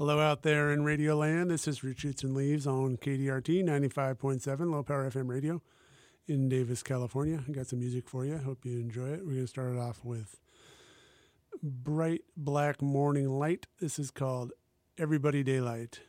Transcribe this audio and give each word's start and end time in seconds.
Hello 0.00 0.18
out 0.18 0.40
there 0.40 0.72
in 0.72 0.82
Radio 0.82 1.14
Land. 1.14 1.50
This 1.50 1.68
is 1.68 1.84
Roots 1.84 2.00
Shoots 2.00 2.24
and 2.24 2.34
Leaves 2.34 2.66
on 2.66 2.96
KDRT 2.96 3.62
95.7 3.62 4.72
Low 4.72 4.82
Power 4.82 5.10
FM 5.10 5.28
Radio 5.28 5.60
in 6.26 6.48
Davis, 6.48 6.82
California. 6.82 7.44
I 7.46 7.52
got 7.52 7.66
some 7.66 7.80
music 7.80 8.08
for 8.08 8.24
you. 8.24 8.38
Hope 8.38 8.64
you 8.64 8.78
enjoy 8.78 9.08
it. 9.08 9.26
We're 9.26 9.32
going 9.32 9.42
to 9.42 9.46
start 9.46 9.74
it 9.74 9.78
off 9.78 10.02
with 10.02 10.40
Bright 11.62 12.22
Black 12.34 12.80
Morning 12.80 13.28
Light. 13.28 13.66
This 13.78 13.98
is 13.98 14.10
called 14.10 14.52
Everybody 14.96 15.42
Daylight. 15.42 16.00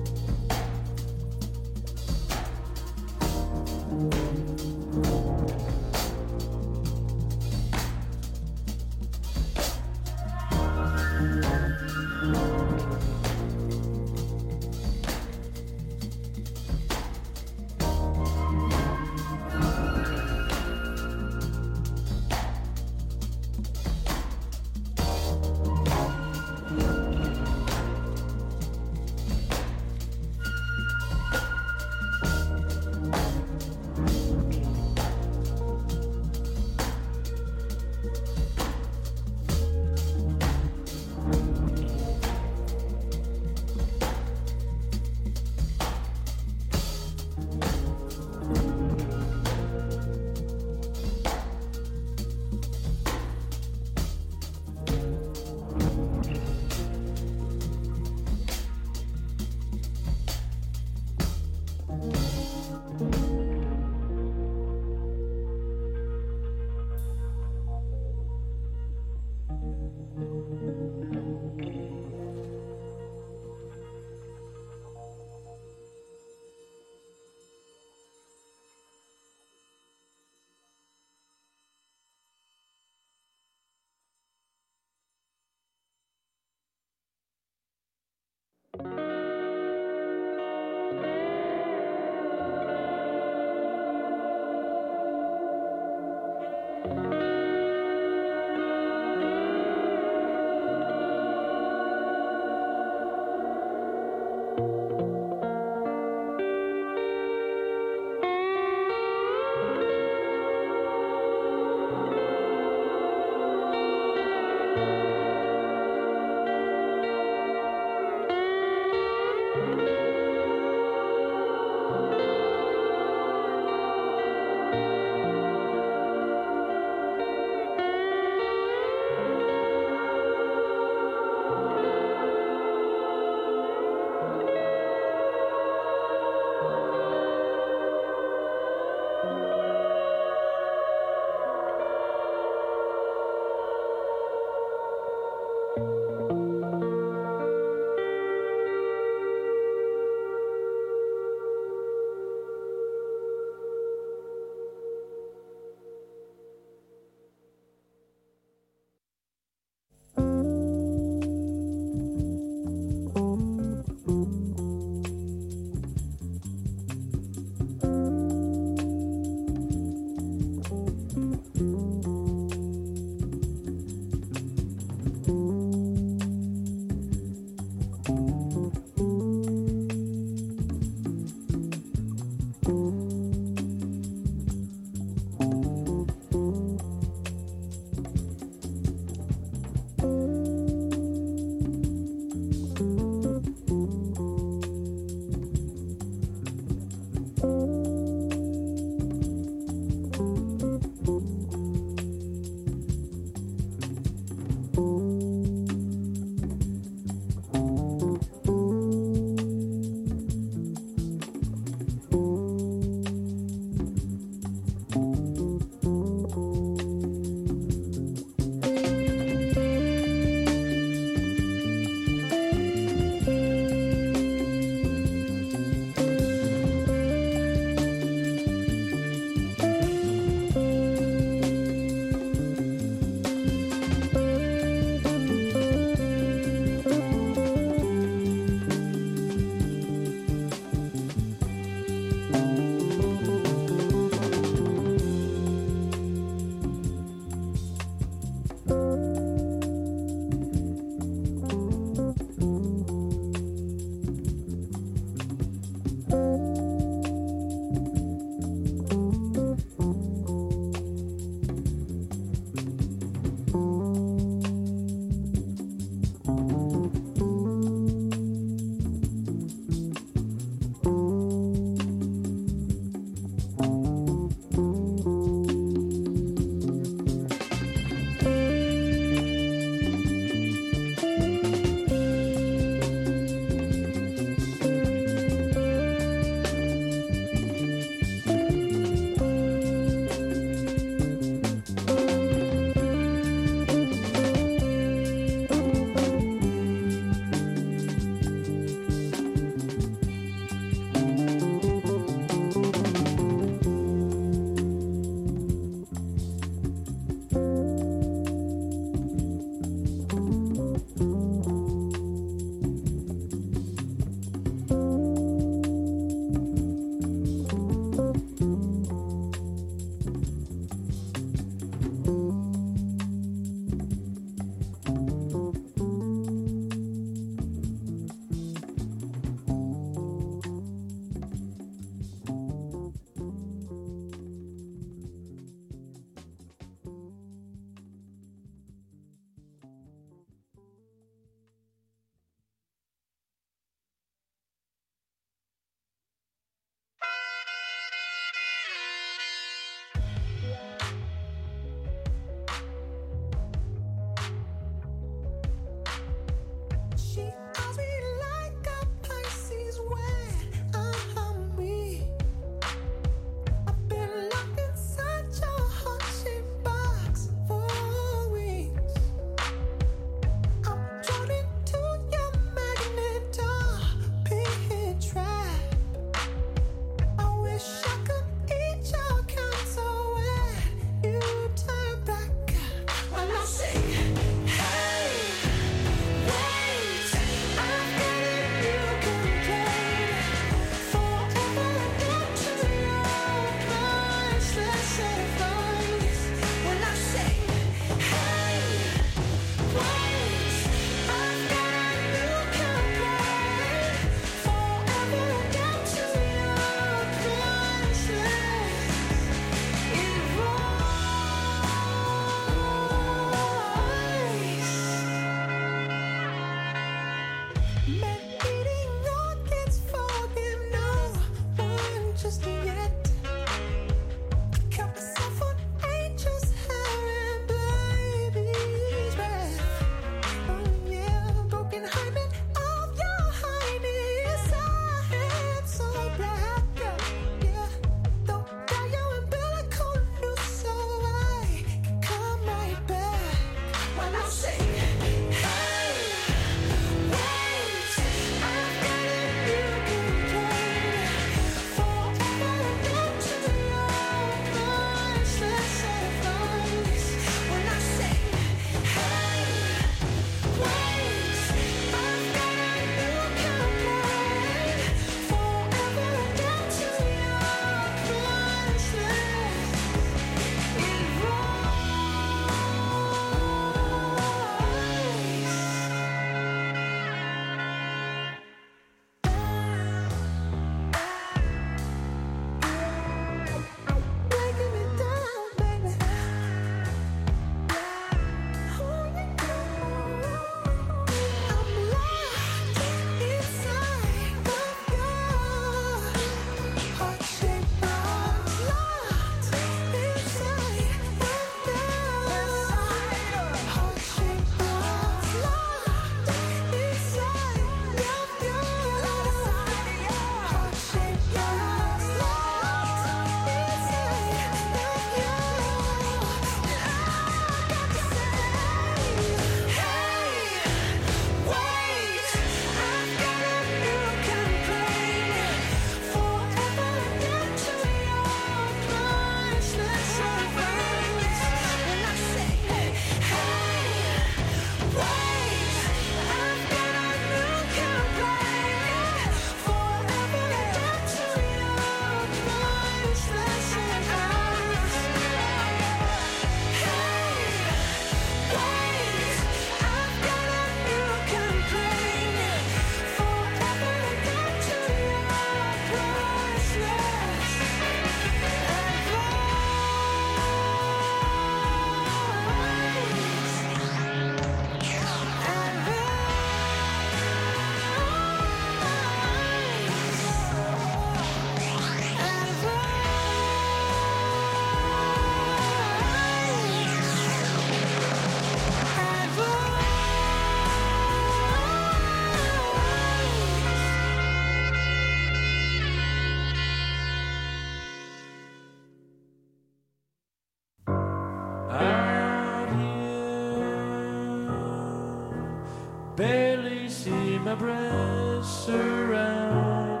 my 597.46 597.54
breath 597.54 598.44
surrounded 598.44 600.00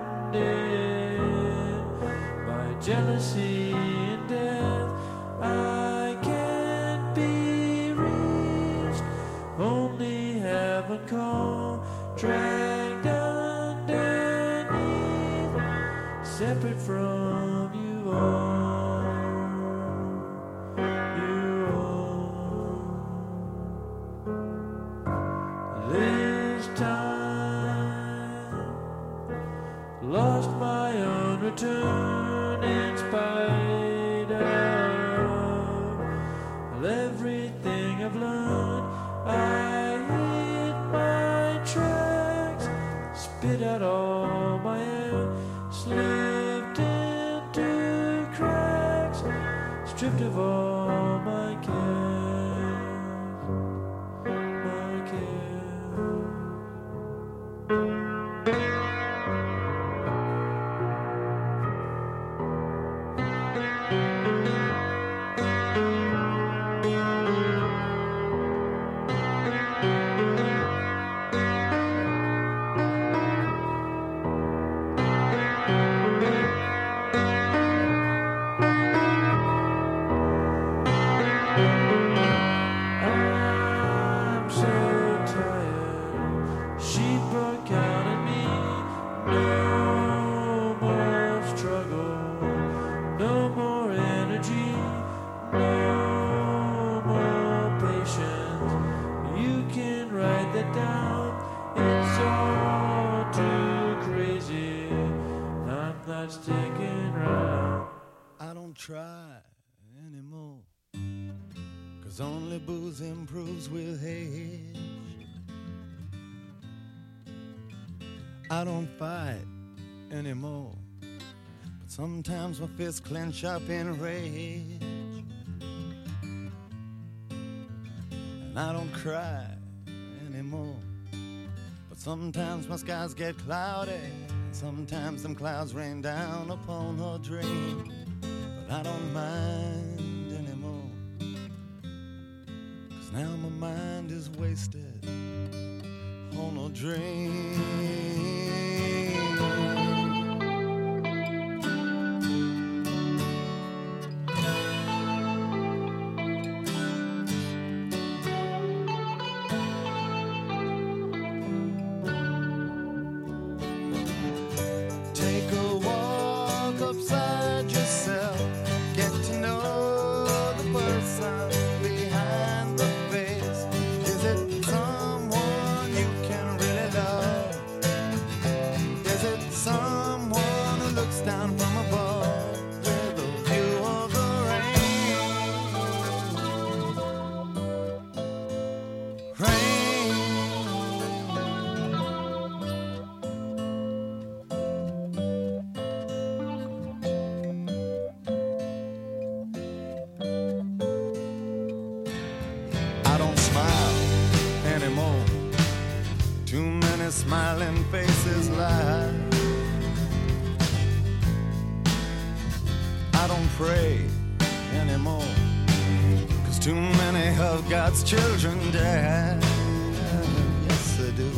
by 2.44 2.74
jealousy. 2.80 3.65
Anymore. 110.06 110.60
Cause 112.04 112.20
only 112.20 112.60
booze 112.60 113.00
improves 113.00 113.68
with 113.68 114.04
age. 114.06 114.76
I 118.48 118.62
don't 118.64 118.88
fight 118.96 119.44
anymore. 120.12 120.72
But 121.00 121.90
sometimes 121.90 122.60
my 122.60 122.68
fists 122.76 123.00
clench 123.00 123.42
up 123.42 123.68
in 123.68 124.00
rage. 124.00 124.80
And 128.20 128.56
I 128.56 128.72
don't 128.72 128.92
cry 128.92 129.46
anymore. 130.30 130.76
But 131.88 131.98
sometimes 131.98 132.68
my 132.68 132.76
skies 132.76 133.14
get 133.14 133.36
cloudy. 133.38 133.90
And 134.28 134.54
sometimes 134.54 135.24
them 135.24 135.34
clouds 135.34 135.74
rain 135.74 136.02
down 136.02 136.52
upon 136.52 136.98
her 136.98 137.18
dream. 137.18 138.05
But 138.66 138.74
I 138.74 138.82
don't 138.82 139.12
mind 139.12 140.32
anymore. 140.32 140.90
Cause 142.90 143.12
now 143.12 143.36
my 143.36 143.48
mind 143.48 144.10
is 144.10 144.30
wasted 144.30 145.06
on 146.36 146.56
a 146.56 146.68
dream. 146.70 147.54
Don't 213.36 213.50
pray 213.50 214.00
anymore. 214.72 215.32
Cause 216.44 216.58
too 216.58 216.74
many 216.74 217.38
of 217.38 217.68
God's 217.68 218.02
children 218.02 218.56
die. 218.72 219.38
Yes, 220.68 220.96
they 220.96 221.10
do. 221.12 221.30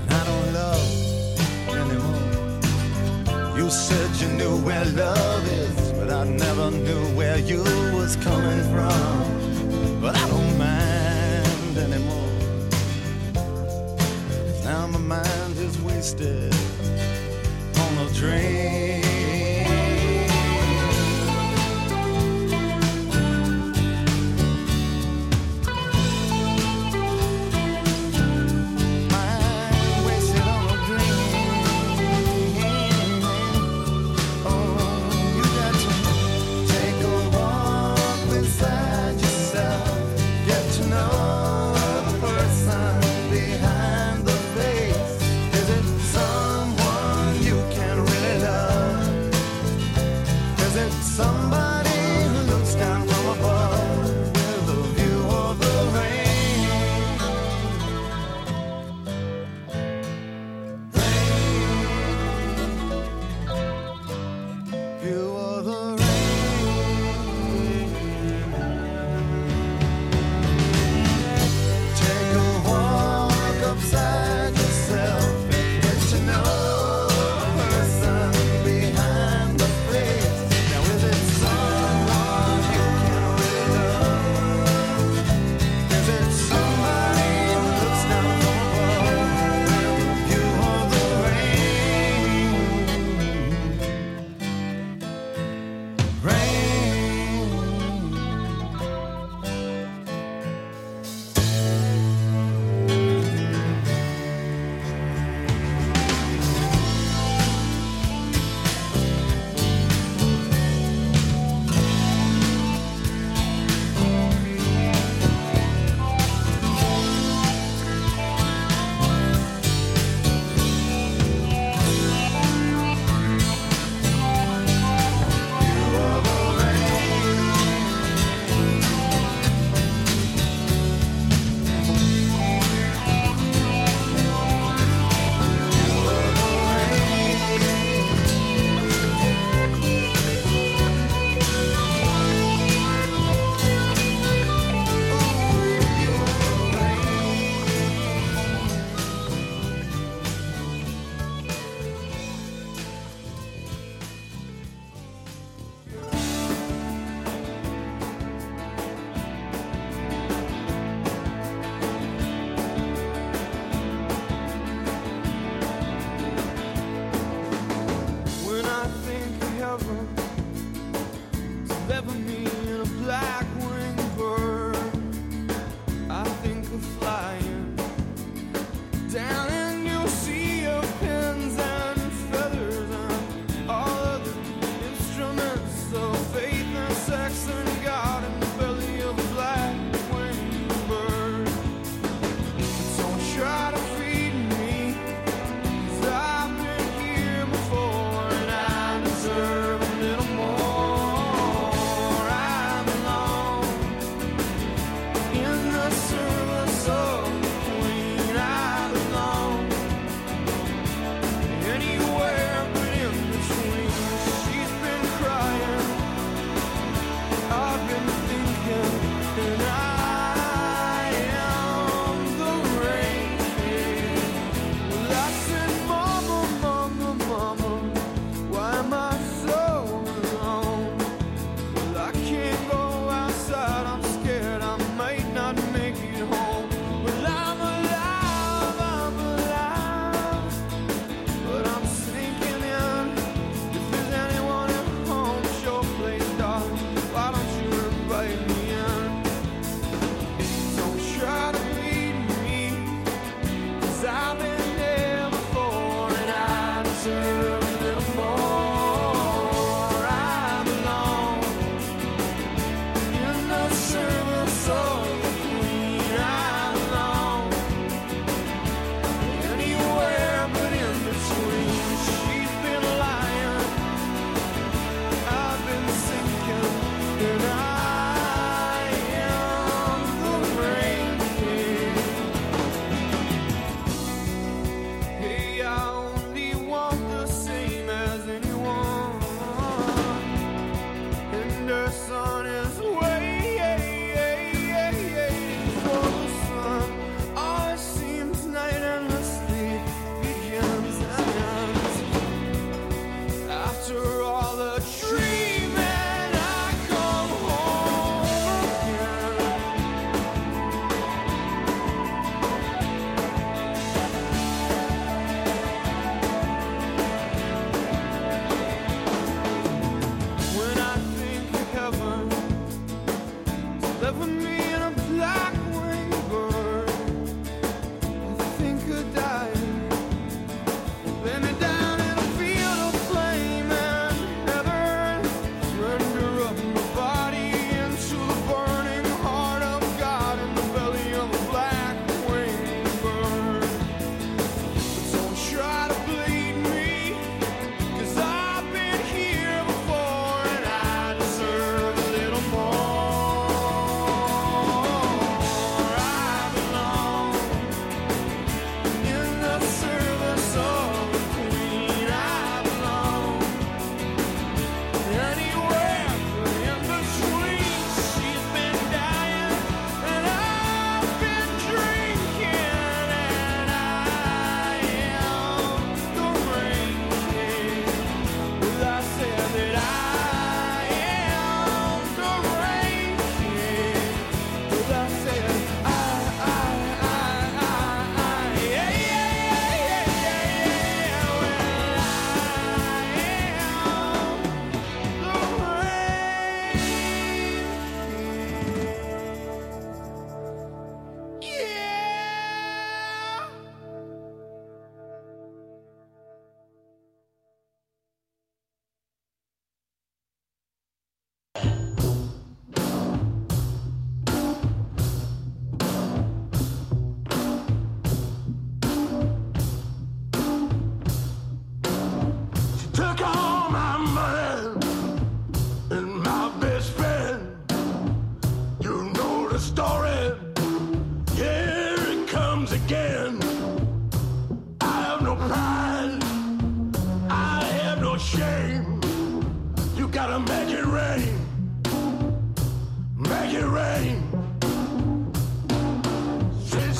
And 0.00 0.10
I 0.10 0.24
don't 0.30 0.52
love 0.60 0.88
anymore. 1.80 3.56
You 3.56 3.68
said 3.70 4.10
you 4.20 4.28
knew 4.38 4.56
where 4.66 4.84
love 4.84 5.44
is, 5.48 5.92
but 5.98 6.10
I 6.10 6.24
never 6.24 6.70
knew 6.70 7.04
where 7.16 7.38
you 7.38 7.62
was 7.98 8.14
coming 8.16 8.62
from. 8.72 10.00
But 10.00 10.14
I 10.16 10.28
don't 10.28 10.58
mind 10.58 11.74
anymore. 11.86 12.32
now 14.64 14.86
my 14.86 14.98
mind 15.16 15.56
is 15.58 15.76
wasted 15.80 16.54
on 17.82 18.06
a 18.06 18.08
dream. 18.14 19.01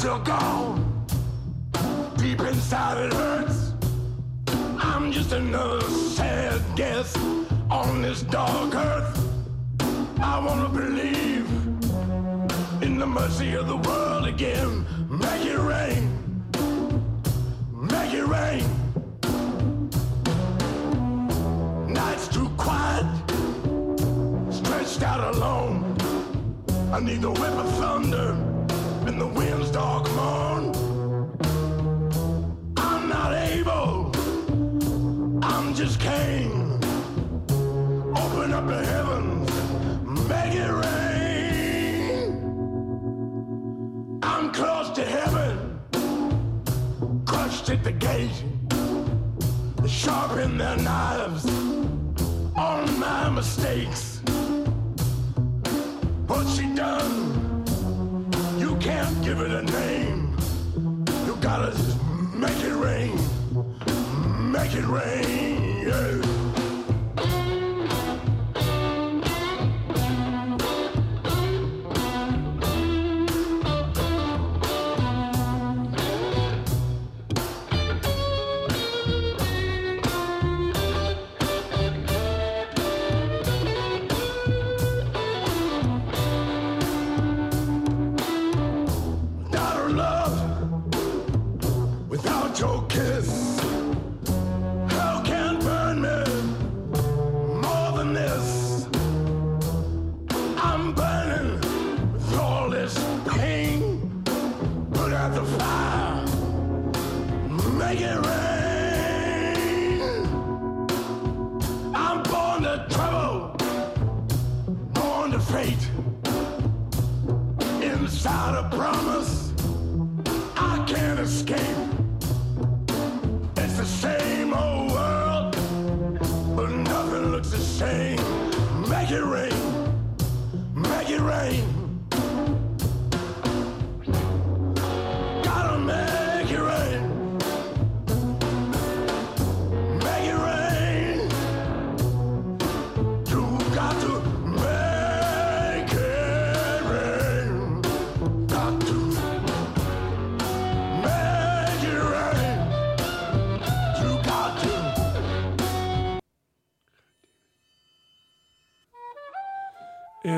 You're 0.02 0.18
gone. 0.20 1.06
Deep 2.16 2.40
inside 2.40 2.98
it 2.98 3.12
hurts. 3.12 3.72
I'm 4.78 5.12
just 5.12 5.30
another 5.32 5.80
sad 5.82 6.60
guest 6.74 7.16
on 7.70 8.02
this 8.02 8.22
dark 8.22 8.74
earth. 8.74 9.18
I 10.20 10.44
wanna 10.44 10.68
believe 10.68 11.46
in 12.82 12.98
the 12.98 13.06
mercy 13.06 13.54
of 13.54 13.68
the 13.68 13.76
world 13.76 14.26
again. 14.26 14.84
Make 15.08 15.46
it 15.46 15.58
rain. 15.58 16.02
Make 17.72 18.12
it 18.12 18.26
rain. 18.26 18.64
Night's 21.92 22.26
too 22.26 22.48
quiet. 22.56 23.06
Stretched 24.50 25.02
out 25.02 25.34
alone. 25.34 25.96
I 26.92 26.98
need 26.98 27.20
the 27.20 27.30
whip 27.30 27.54
of 27.64 27.68
thunder 27.74 28.51
and 29.06 29.20
the 29.20 29.26
wind's 29.26 29.70
dark 29.70 30.08
moan. 30.12 30.72
I'm 32.76 33.08
not 33.08 33.32
able. 33.32 34.12
I'm 35.42 35.74
just 35.74 35.98
Cain. 35.98 36.78
Open 38.16 38.52
up 38.52 38.66
the 38.66 38.84
heavens. 38.84 39.50
Make 40.28 40.54
it 40.54 40.72
rain. 40.84 42.30
I'm 44.22 44.52
close 44.52 44.90
to 44.90 45.04
heaven. 45.04 45.80
Crushed 47.26 47.70
at 47.70 47.82
the 47.82 47.92
gate. 47.92 48.44
Sharpen 49.86 50.58
their 50.58 50.76
knives 50.76 51.44
on 52.56 52.98
my 52.98 53.28
mistakes. 53.30 54.20
What's 56.26 56.56
she 56.56 56.72
done? 56.74 57.51
Can't 58.82 59.22
give 59.24 59.40
it 59.40 59.52
a 59.52 59.62
name. 59.62 60.36
You 61.24 61.36
gotta 61.40 61.72
make 62.34 62.64
it 62.64 62.74
rain. 62.74 63.16
Make 64.50 64.74
it 64.74 64.84
rain. 64.84 65.86
yeah. 65.86 66.41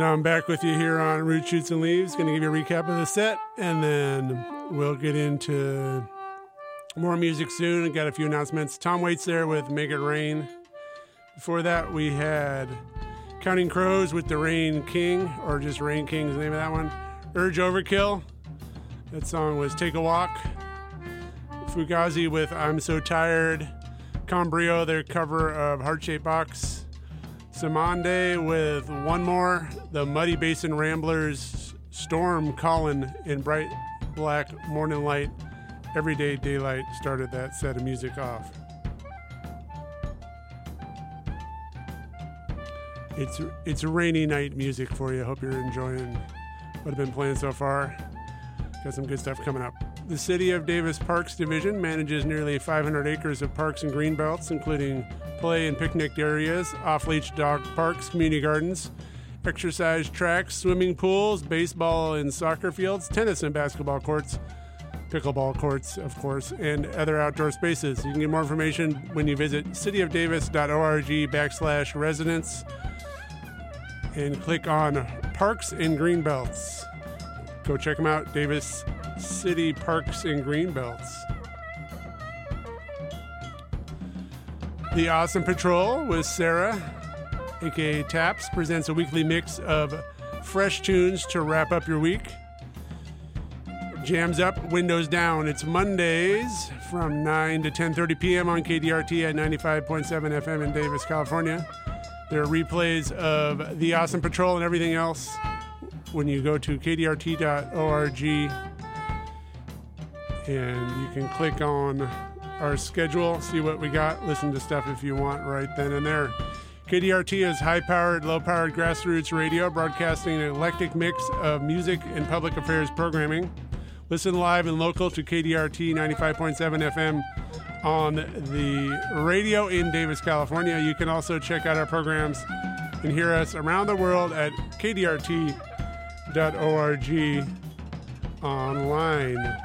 I'm 0.05 0.23
back 0.23 0.49
with 0.49 0.63
you 0.63 0.75
here 0.75 1.01
on 1.01 1.23
Roots 1.23 1.49
Shoots 1.49 1.71
and 1.71 1.81
Leaves. 1.81 2.15
Going 2.15 2.27
to 2.27 2.33
give 2.33 2.43
you 2.43 2.55
a 2.55 2.63
recap 2.63 2.89
of 2.89 2.97
the 2.97 3.05
set, 3.05 3.39
and 3.59 3.83
then 3.83 4.45
we'll 4.71 4.97
get 4.97 5.17
into 5.17 6.07
more 6.95 7.17
music 7.17 7.51
soon. 7.51 7.91
Got 7.93 8.09
a 8.09 8.13
few 8.13 8.27
announcements. 8.27 8.77
Tom 8.77 9.01
Waits 9.01 9.25
there 9.25 9.47
with 9.47 9.71
Make 9.71 9.91
It 9.91 9.99
Rain. 9.99 10.47
Before 11.35 11.63
that, 11.63 11.93
we 11.93 12.13
had 12.13 12.69
Counting 13.41 13.69
Crows 13.69 14.13
with 14.13 14.29
The 14.29 14.37
Rain 14.37 14.83
King, 14.85 15.33
or 15.47 15.59
just 15.59 15.81
Rain 15.81 16.07
King 16.07 16.29
is 16.29 16.35
the 16.35 16.43
name 16.43 16.53
of 16.53 16.59
that 16.59 16.71
one. 16.71 16.91
Urge 17.35 17.59
Overkill. 17.59 18.23
That 19.11 19.27
song 19.27 19.59
was 19.59 19.75
Take 19.75 19.95
a 19.95 20.01
Walk. 20.01 20.31
Fugazi 21.69 22.29
with 22.29 22.53
I'm 22.53 22.79
So 22.79 23.01
Tired. 23.01 23.69
Combrio, 24.27 24.87
their 24.87 25.03
cover 25.03 25.51
of 25.51 25.81
Heart 25.81 26.05
Shaped 26.05 26.25
Box. 26.25 26.84
Samande 27.55 28.45
with 28.45 28.91
one 28.91 29.23
more. 29.23 29.69
The 29.93 30.05
Muddy 30.05 30.35
Basin 30.35 30.75
Ramblers. 30.75 31.75
Storm 31.91 32.53
Calling 32.55 33.09
in 33.25 33.41
bright 33.43 33.71
black 34.17 34.53
morning 34.67 35.05
light. 35.05 35.31
Everyday 35.95 36.35
daylight 36.35 36.83
started 37.01 37.31
that 37.31 37.55
set 37.55 37.77
of 37.77 37.85
music 37.85 38.19
off. 38.19 38.51
It's 43.17 43.41
it's 43.65 43.85
rainy 43.85 44.27
night 44.27 44.57
music 44.57 44.89
for 44.89 45.15
you. 45.15 45.23
Hope 45.23 45.41
you're 45.41 45.53
enjoying 45.53 46.13
what 46.83 46.91
I've 46.91 46.97
been 46.97 47.13
playing 47.13 47.37
so 47.37 47.53
far. 47.53 47.97
Got 48.83 48.95
some 48.95 49.07
good 49.07 49.21
stuff 49.21 49.41
coming 49.45 49.63
up. 49.63 49.94
The 50.07 50.19
City 50.19 50.51
of 50.51 50.67
Davis 50.67 50.99
Parks 50.99 51.35
Division 51.35 51.81
manages 51.81 52.27
nearly 52.27 52.59
500 52.59 53.07
acres 53.07 53.41
of 53.41 53.55
parks 53.55 53.85
and 53.85 53.91
green 53.91 54.15
belts, 54.15 54.51
including 54.51 55.07
play 55.39 55.67
and 55.67 55.79
picnic 55.79 56.19
areas, 56.19 56.75
off-leash 56.85 57.31
dog 57.31 57.65
parks, 57.75 58.11
community 58.11 58.43
gardens, 58.43 58.91
exercise 59.47 60.11
tracks, 60.11 60.57
swimming 60.57 60.95
pools, 60.95 61.43
baseball 61.43 62.15
and 62.15 62.33
soccer 62.33 62.71
fields, 62.71 63.09
tennis 63.09 63.43
and 63.43 63.55
basketball 63.55 63.99
courts, 63.99 64.39
pickleball 65.09 65.57
courts, 65.59 65.97
of 65.97 66.15
course, 66.19 66.53
and 66.59 66.85
other 66.97 67.19
outdoor 67.19 67.51
spaces. 67.51 68.05
You 68.05 68.11
can 68.13 68.21
get 68.21 68.31
more 68.31 68.43
information 68.43 68.97
when 69.15 69.27
you 69.27 69.37
visit 69.37 69.65
cityofdavis.org 69.71 71.33
backslash 71.33 71.95
residents 71.95 72.63
and 74.17 74.39
click 74.43 74.69
on 74.69 75.07
Parks 75.33 75.73
and 75.73 75.99
Greenbelts. 75.99 76.85
Go 77.65 77.79
check 77.79 77.97
them 77.97 78.07
out, 78.07 78.31
Davis 78.35 78.85
City 79.19 79.73
Parks 79.73 80.25
and 80.25 80.45
Greenbelts. 80.45 81.11
The 84.95 85.09
Awesome 85.09 85.43
Patrol 85.43 86.05
with 86.05 86.25
Sarah, 86.25 86.81
aka 87.63 88.03
Taps, 88.05 88.49
presents 88.51 88.89
a 88.89 88.95
weekly 88.95 89.25
mix 89.25 89.59
of 89.61 89.95
fresh 90.45 90.83
tunes 90.83 91.27
to 91.27 91.41
wrap 91.41 91.73
up 91.73 91.89
your 91.89 91.99
week. 91.99 92.31
Jams 94.05 94.39
up, 94.39 94.71
windows 94.71 95.09
down. 95.09 95.49
It's 95.49 95.65
Mondays 95.65 96.71
from 96.91 97.25
9 97.25 97.63
to 97.63 97.71
10:30 97.71 98.21
p.m. 98.21 98.49
on 98.49 98.63
KDRT 98.63 99.31
at 99.31 99.35
95.7 99.35 100.43
FM 100.43 100.65
in 100.65 100.73
Davis, 100.73 101.05
California. 101.05 101.67
There 102.31 102.43
are 102.43 102.47
replays 102.47 103.11
of 103.13 103.79
The 103.79 103.95
Awesome 103.95 104.21
Patrol 104.21 104.57
and 104.57 104.65
everything 104.65 104.95
else 104.95 105.29
when 106.13 106.29
you 106.29 106.43
go 106.43 106.59
to 106.59 106.79
kdrt.org 106.79 108.74
and 110.47 111.03
you 111.03 111.09
can 111.13 111.29
click 111.31 111.61
on 111.61 112.03
our 112.61 112.77
schedule, 112.77 113.41
see 113.41 113.61
what 113.61 113.79
we 113.79 113.89
got, 113.89 114.27
listen 114.27 114.53
to 114.53 114.61
stuff 114.61 114.87
if 114.89 115.03
you 115.03 115.15
want 115.15 115.45
right 115.45 115.69
then 115.77 115.93
and 115.93 116.07
there. 116.07 116.33
KDRT 116.89 117.51
is 117.51 117.59
high 117.59 117.81
powered, 117.81 118.25
low 118.25 118.39
powered 118.39 118.75
grassroots 118.75 119.33
radio 119.33 119.71
broadcasting 119.71 120.35
an 120.35 120.51
eclectic 120.51 120.95
mix 120.95 121.23
of 121.41 121.63
music 121.63 122.01
and 122.13 122.29
public 122.29 122.57
affairs 122.57 122.91
programming. 122.95 123.51
Listen 124.11 124.35
live 124.35 124.67
and 124.67 124.79
local 124.79 125.11
to 125.11 125.23
KDRT 125.23 125.95
95.7 125.95 126.93
FM 126.93 127.23
on 127.85 128.17
the 128.17 129.23
radio 129.23 129.69
in 129.69 129.91
Davis, 129.91 130.21
California. 130.21 130.79
You 130.79 130.95
can 130.95 131.09
also 131.09 131.39
check 131.39 131.65
out 131.65 131.77
our 131.77 131.87
programs 131.87 132.45
and 133.03 133.13
hear 133.13 133.33
us 133.33 133.55
around 133.55 133.87
the 133.87 133.97
world 133.97 134.33
at 134.33 134.53
kdrt.org 134.79 135.55
online. 138.43 139.57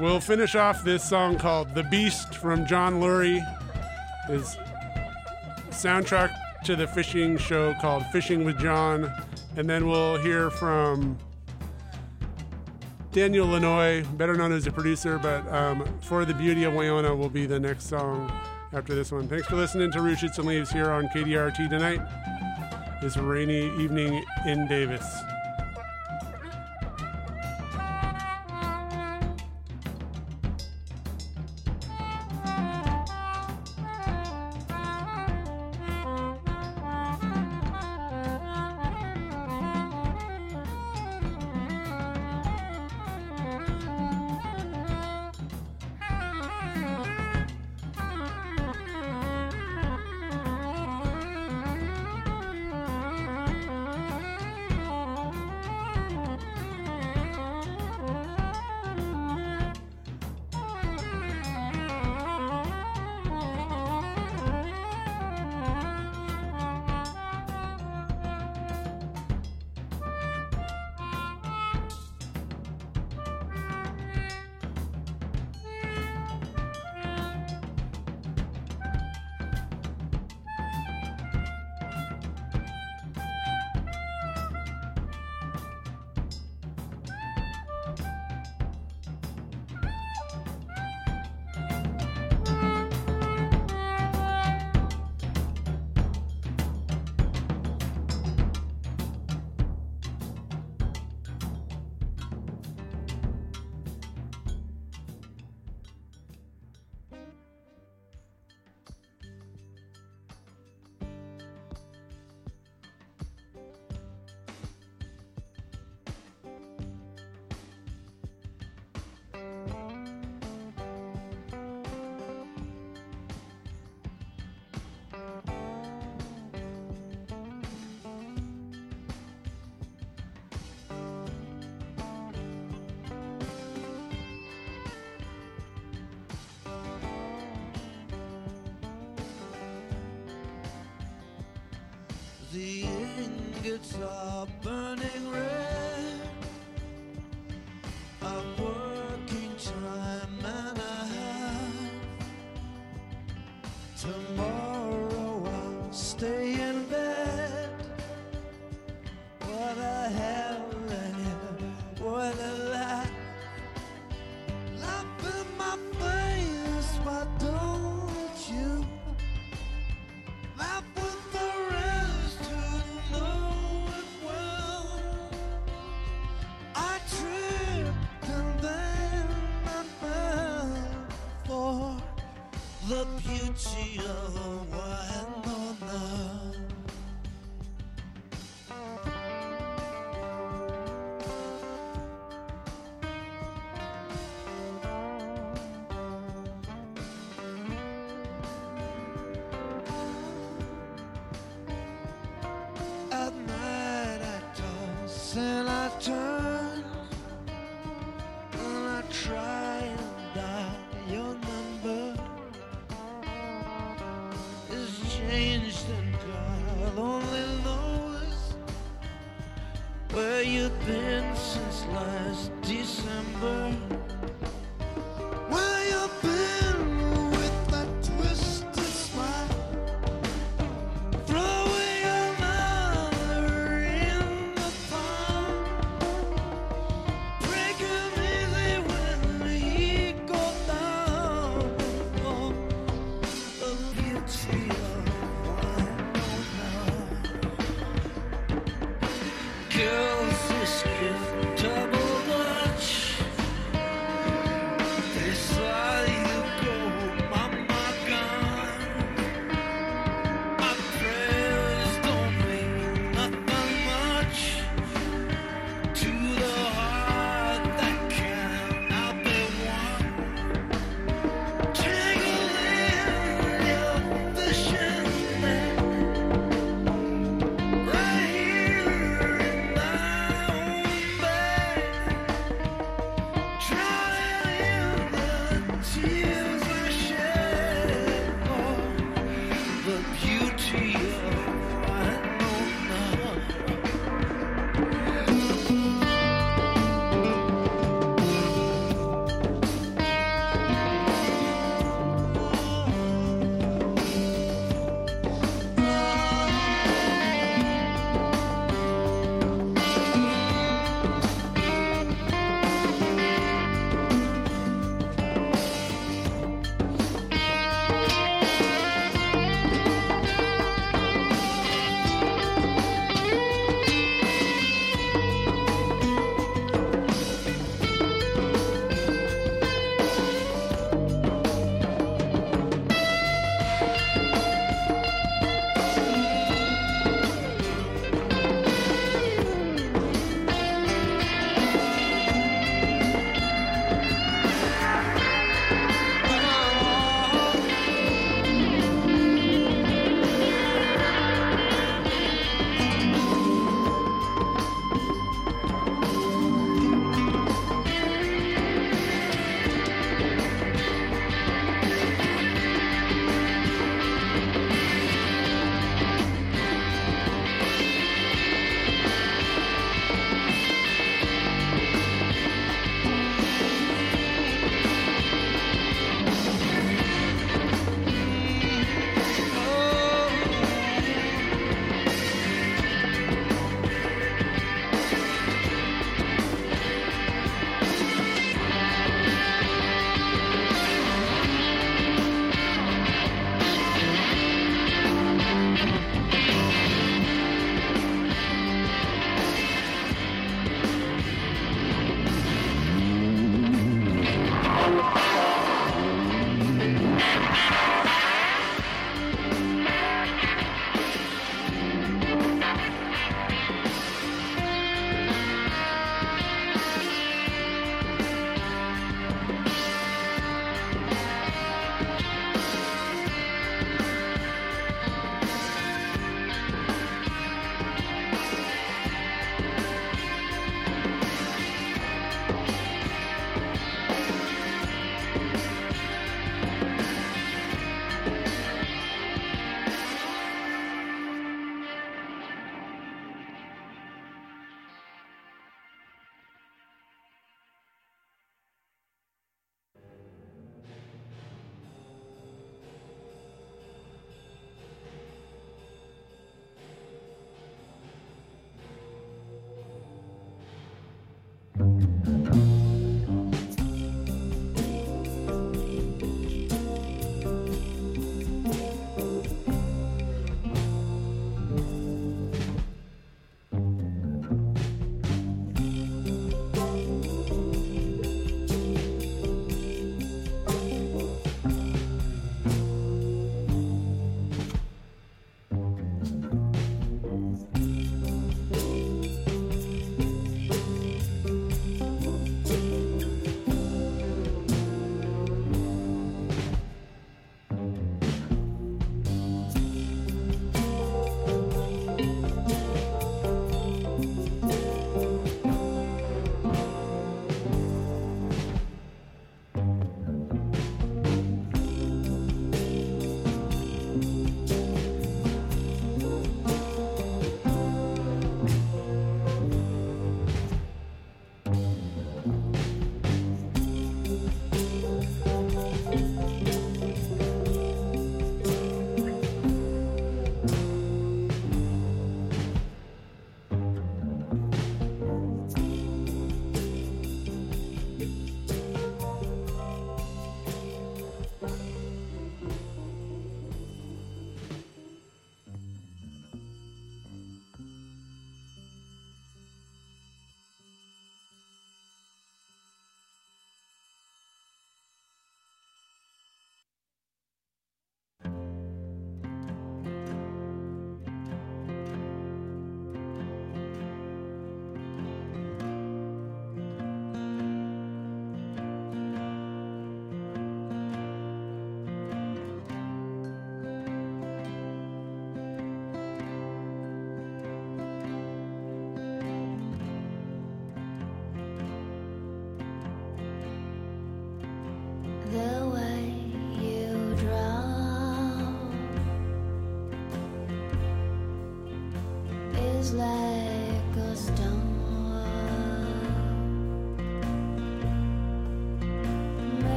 We'll 0.00 0.18
finish 0.18 0.54
off 0.54 0.82
this 0.82 1.04
song 1.04 1.36
called 1.36 1.74
The 1.74 1.82
Beast 1.82 2.34
from 2.34 2.64
John 2.64 3.02
Lurie. 3.02 3.44
His 4.28 4.56
soundtrack 5.68 6.34
to 6.64 6.74
the 6.74 6.86
fishing 6.86 7.36
show 7.36 7.74
called 7.74 8.06
Fishing 8.06 8.42
with 8.42 8.58
John. 8.58 9.12
And 9.58 9.68
then 9.68 9.86
we'll 9.86 10.16
hear 10.16 10.48
from 10.48 11.18
Daniel 13.12 13.46
Lanois, 13.46 14.02
better 14.16 14.36
known 14.36 14.52
as 14.52 14.66
a 14.66 14.72
producer, 14.72 15.18
but 15.18 15.46
um, 15.52 15.84
For 16.00 16.24
the 16.24 16.32
Beauty 16.32 16.64
of 16.64 16.72
Wynona 16.72 17.14
will 17.14 17.28
be 17.28 17.44
the 17.44 17.60
next 17.60 17.86
song 17.86 18.32
after 18.72 18.94
this 18.94 19.12
one. 19.12 19.28
Thanks 19.28 19.48
for 19.48 19.56
listening 19.56 19.92
to 19.92 20.00
Roots 20.00 20.22
and 20.22 20.46
Leaves 20.46 20.70
here 20.70 20.90
on 20.90 21.08
KDRT 21.08 21.68
tonight, 21.68 22.00
this 23.02 23.18
rainy 23.18 23.66
evening 23.78 24.24
in 24.46 24.66
Davis. 24.66 25.04
the 142.52 142.82
ingots 142.82 143.96
are 144.02 144.46
burning 144.62 145.30
red. 145.30 145.79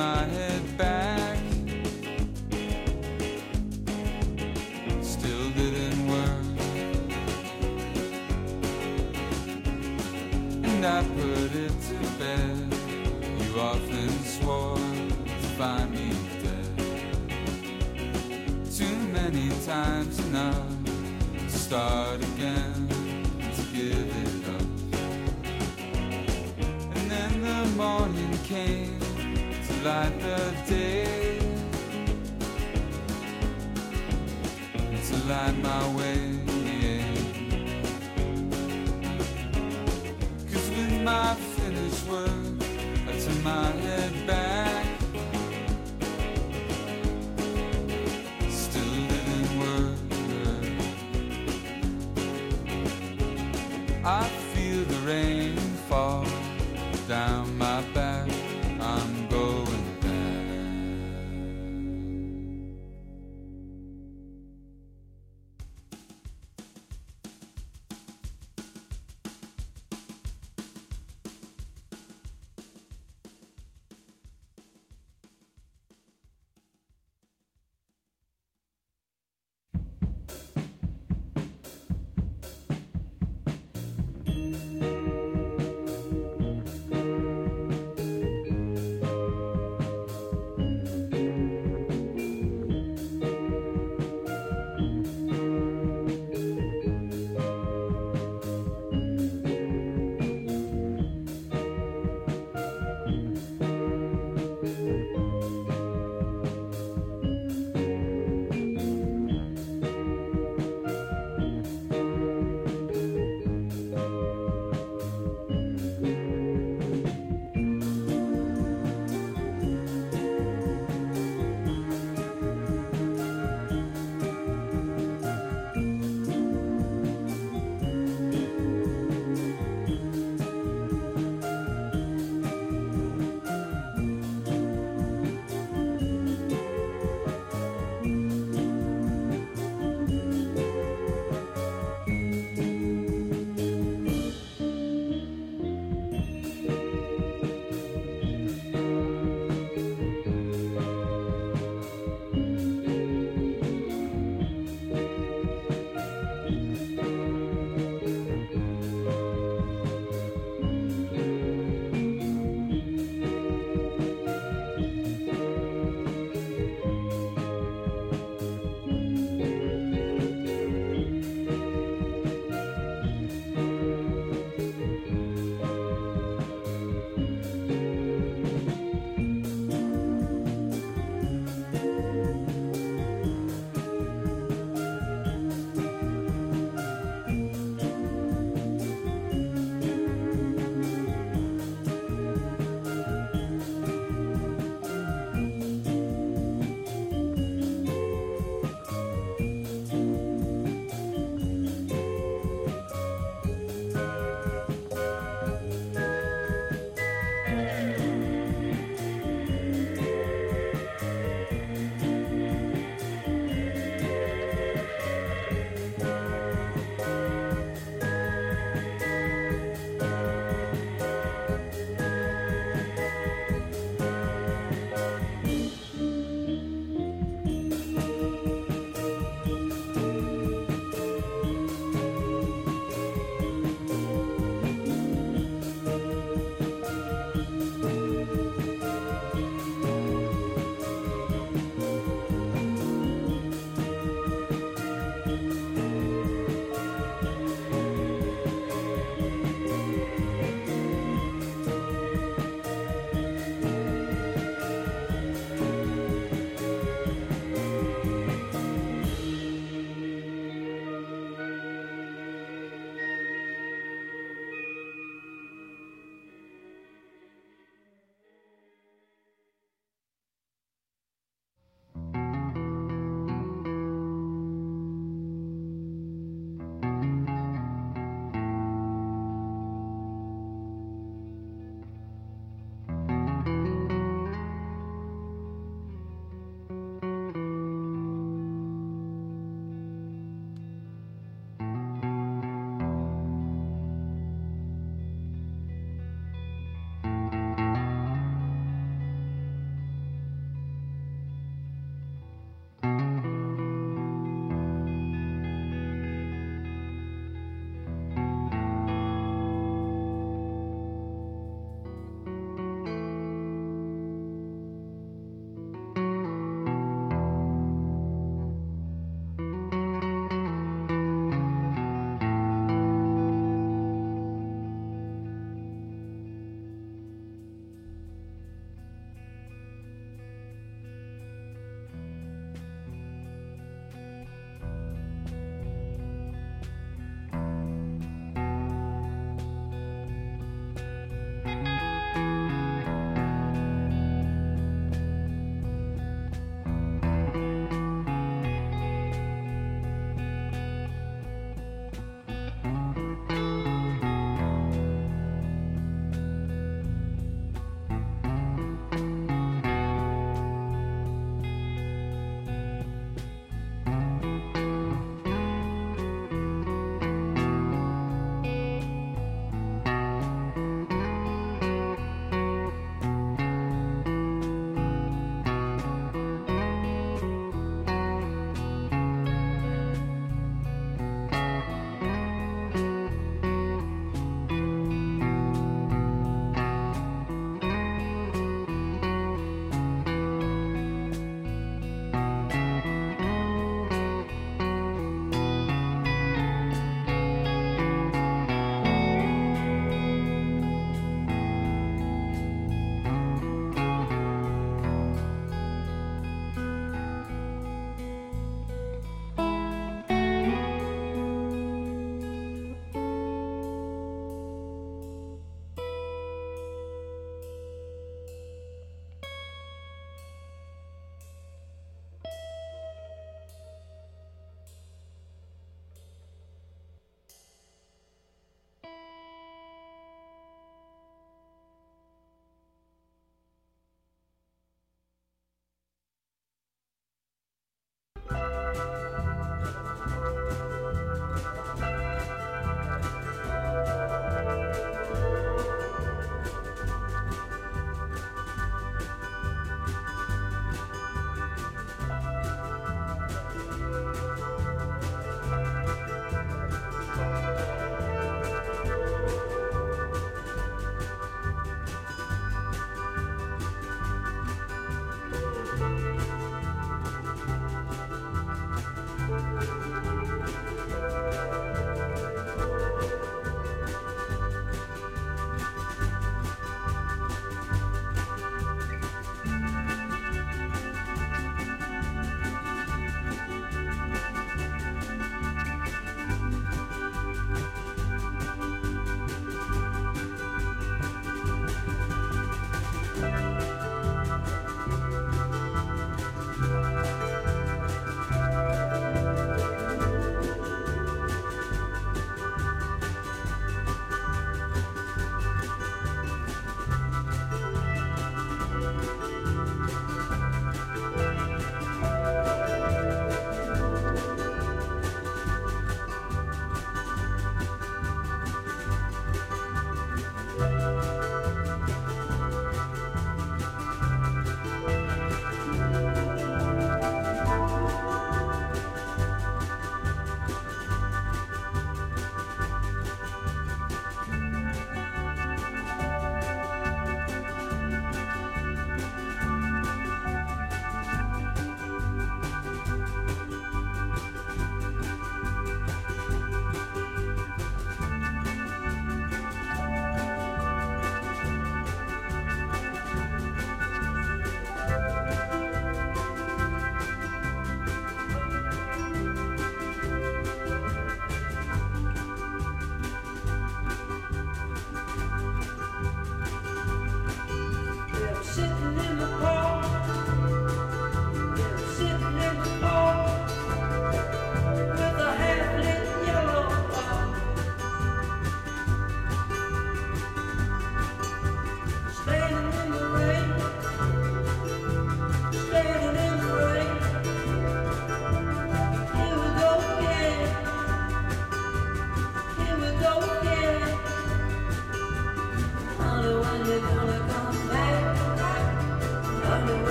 my 0.00 0.24
head 0.36 0.62
back. 0.78 1.38
Still 5.02 5.50
didn't 5.50 6.02
work. 6.14 6.46
And 10.68 10.86
I 10.86 11.02
put 11.18 11.50
it 11.66 11.74
to 11.88 11.98
bed. 12.18 12.56
You 13.40 13.60
often 13.60 14.10
swore 14.24 14.76
to 15.42 15.48
find 15.58 15.90
me 15.90 16.08
dead. 16.44 16.74
Too 18.78 18.98
many 19.18 19.50
times 19.66 20.18
enough 20.28 20.70
to 21.46 21.58
start 21.66 22.18
again, 22.32 22.88
to 23.56 23.62
give 23.76 24.08
it 24.24 24.48
up. 24.56 24.68
And 26.94 27.04
then 27.10 27.32
the 27.48 27.60
morning 27.76 28.32
came 28.44 28.89
light 29.84 30.20
the 30.20 30.54
day 30.68 31.38
to 35.08 35.16
light 35.26 35.56
my 35.62 35.96
way. 35.96 36.20
Yeah. 36.82 37.04
Cause 40.52 40.68
with 40.68 41.02
my 41.02 41.34
finished 41.34 42.06
work, 42.08 42.30
I 43.08 43.12
turn 43.20 43.42
my 43.42 43.66
head 43.84 44.26
back. 44.26 44.86
Still 48.50 48.92
living 49.12 49.58
word. 49.60 49.98
I 54.04 54.24
feel 54.52 54.84
the 54.84 54.98
rain 55.06 55.56
fall 55.88 56.26
down. 57.08 57.39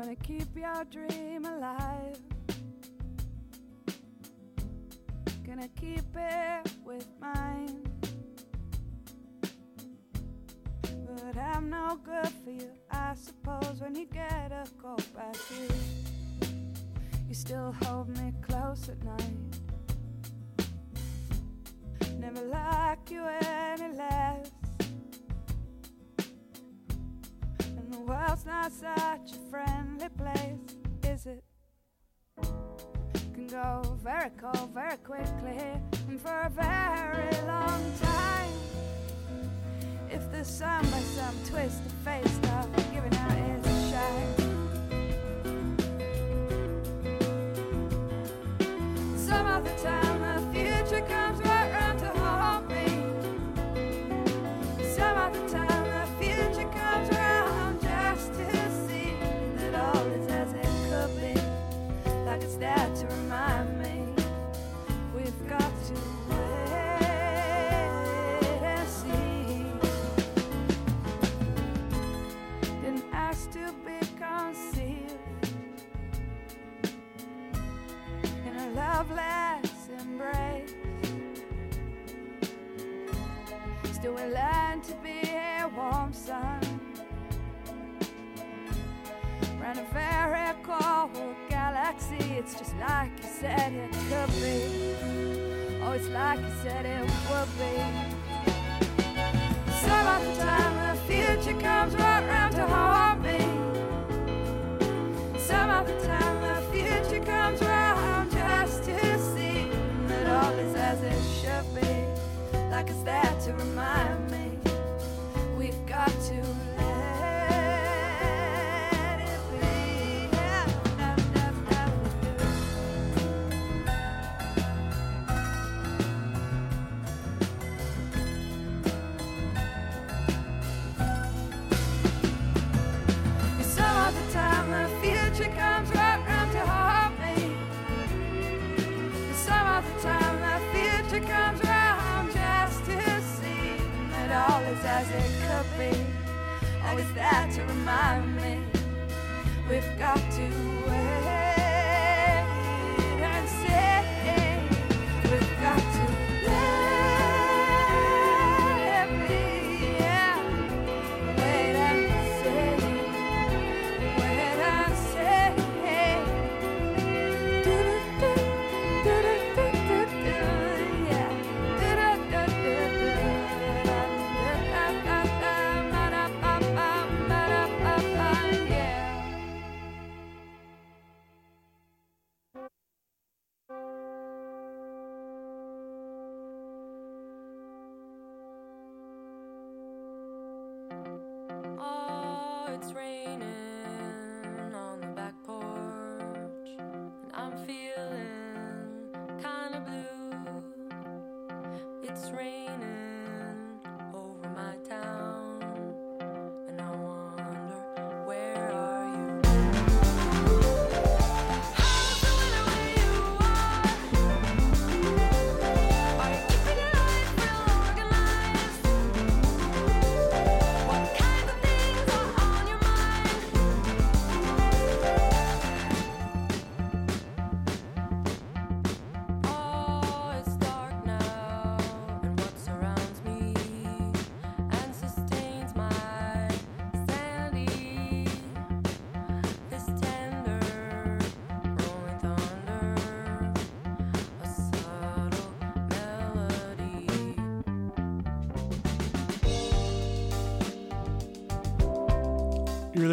Wanna 0.00 0.16
keep 0.16 0.56
your 0.56 0.82
dreams. 0.84 1.29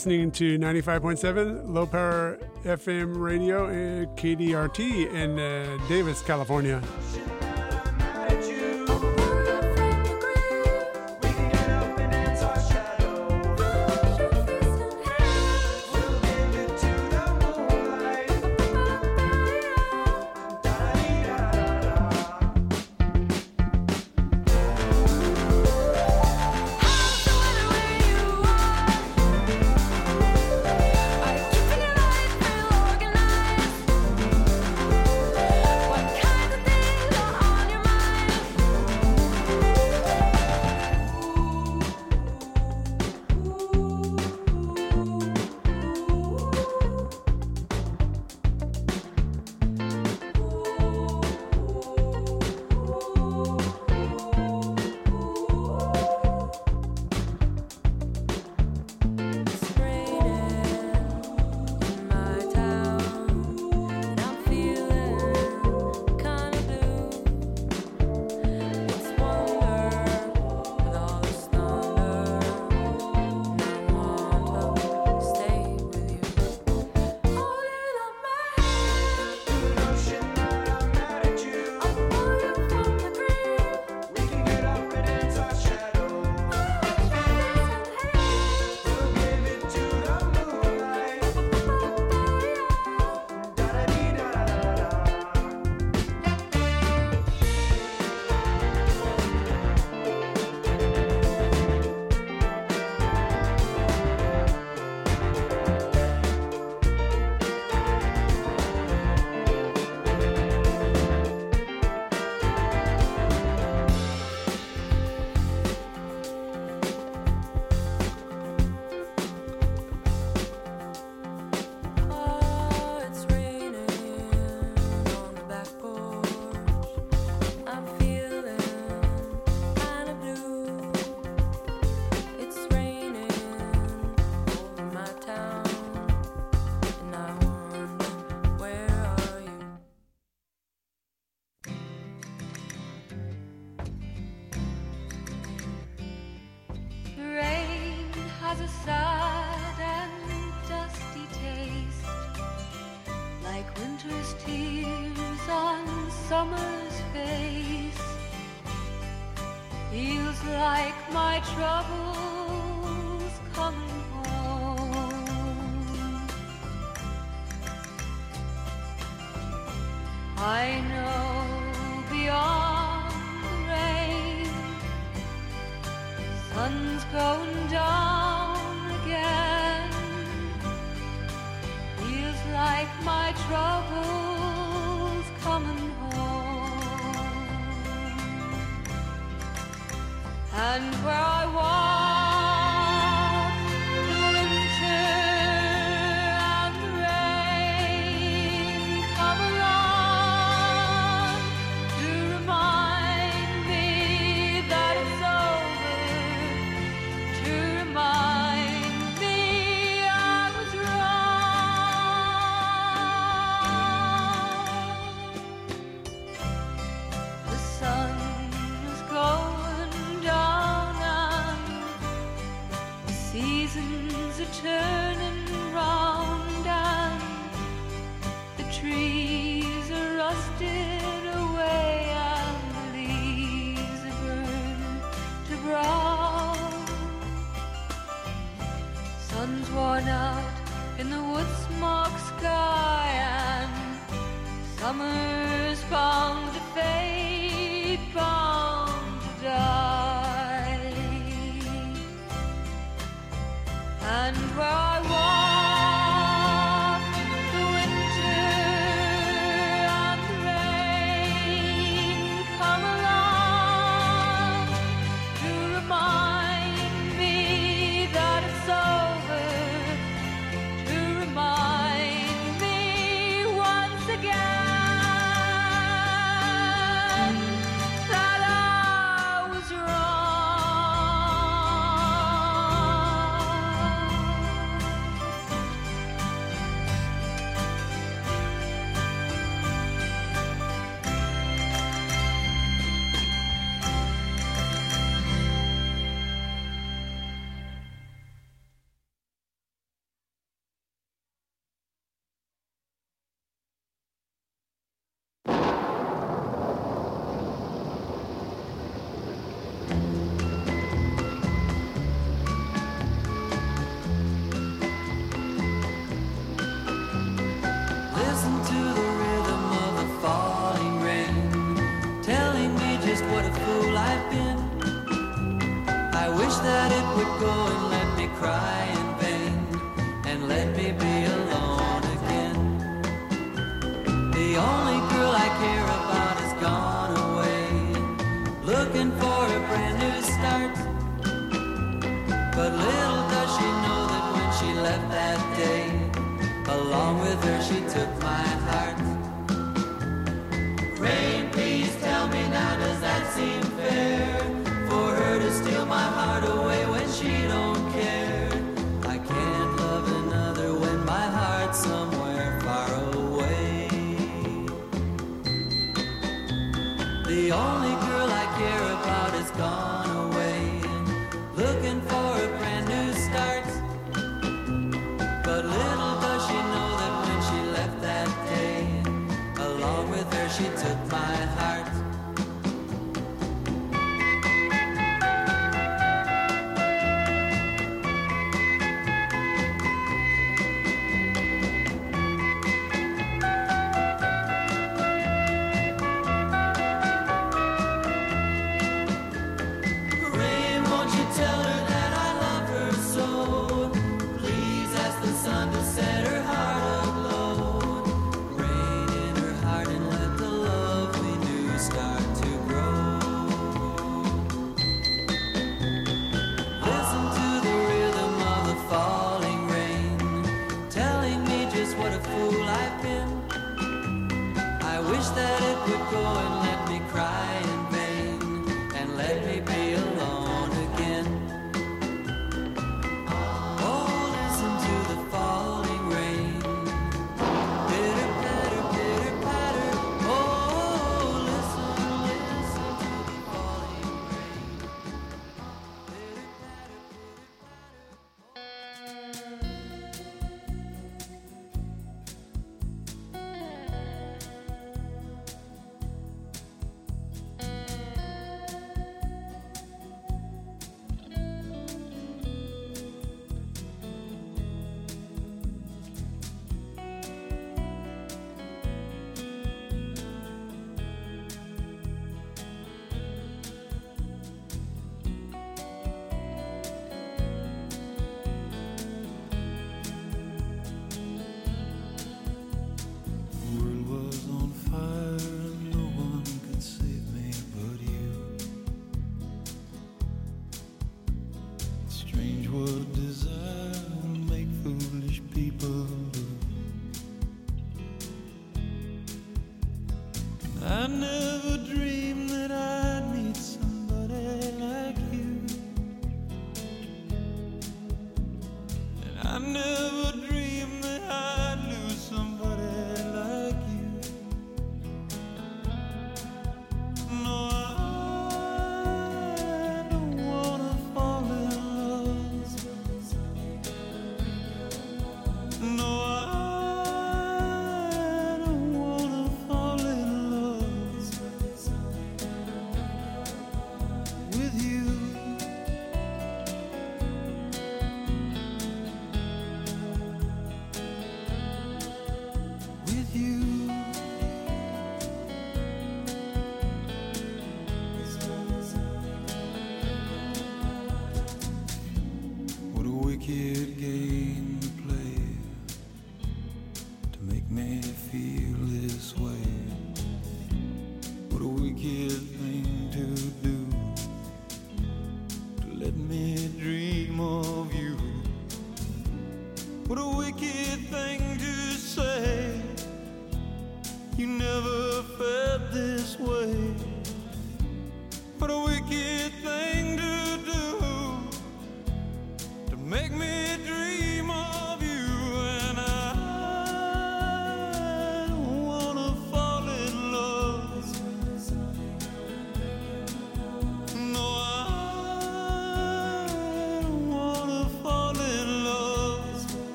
listening 0.00 0.30
to 0.30 0.58
95.7 0.58 1.68
Low 1.68 1.84
Power 1.84 2.38
FM 2.64 3.20
Radio, 3.20 3.66
KDRT 4.16 5.12
in 5.12 5.38
uh, 5.38 5.76
Davis, 5.90 6.22
California. 6.22 6.80
My 161.56 162.29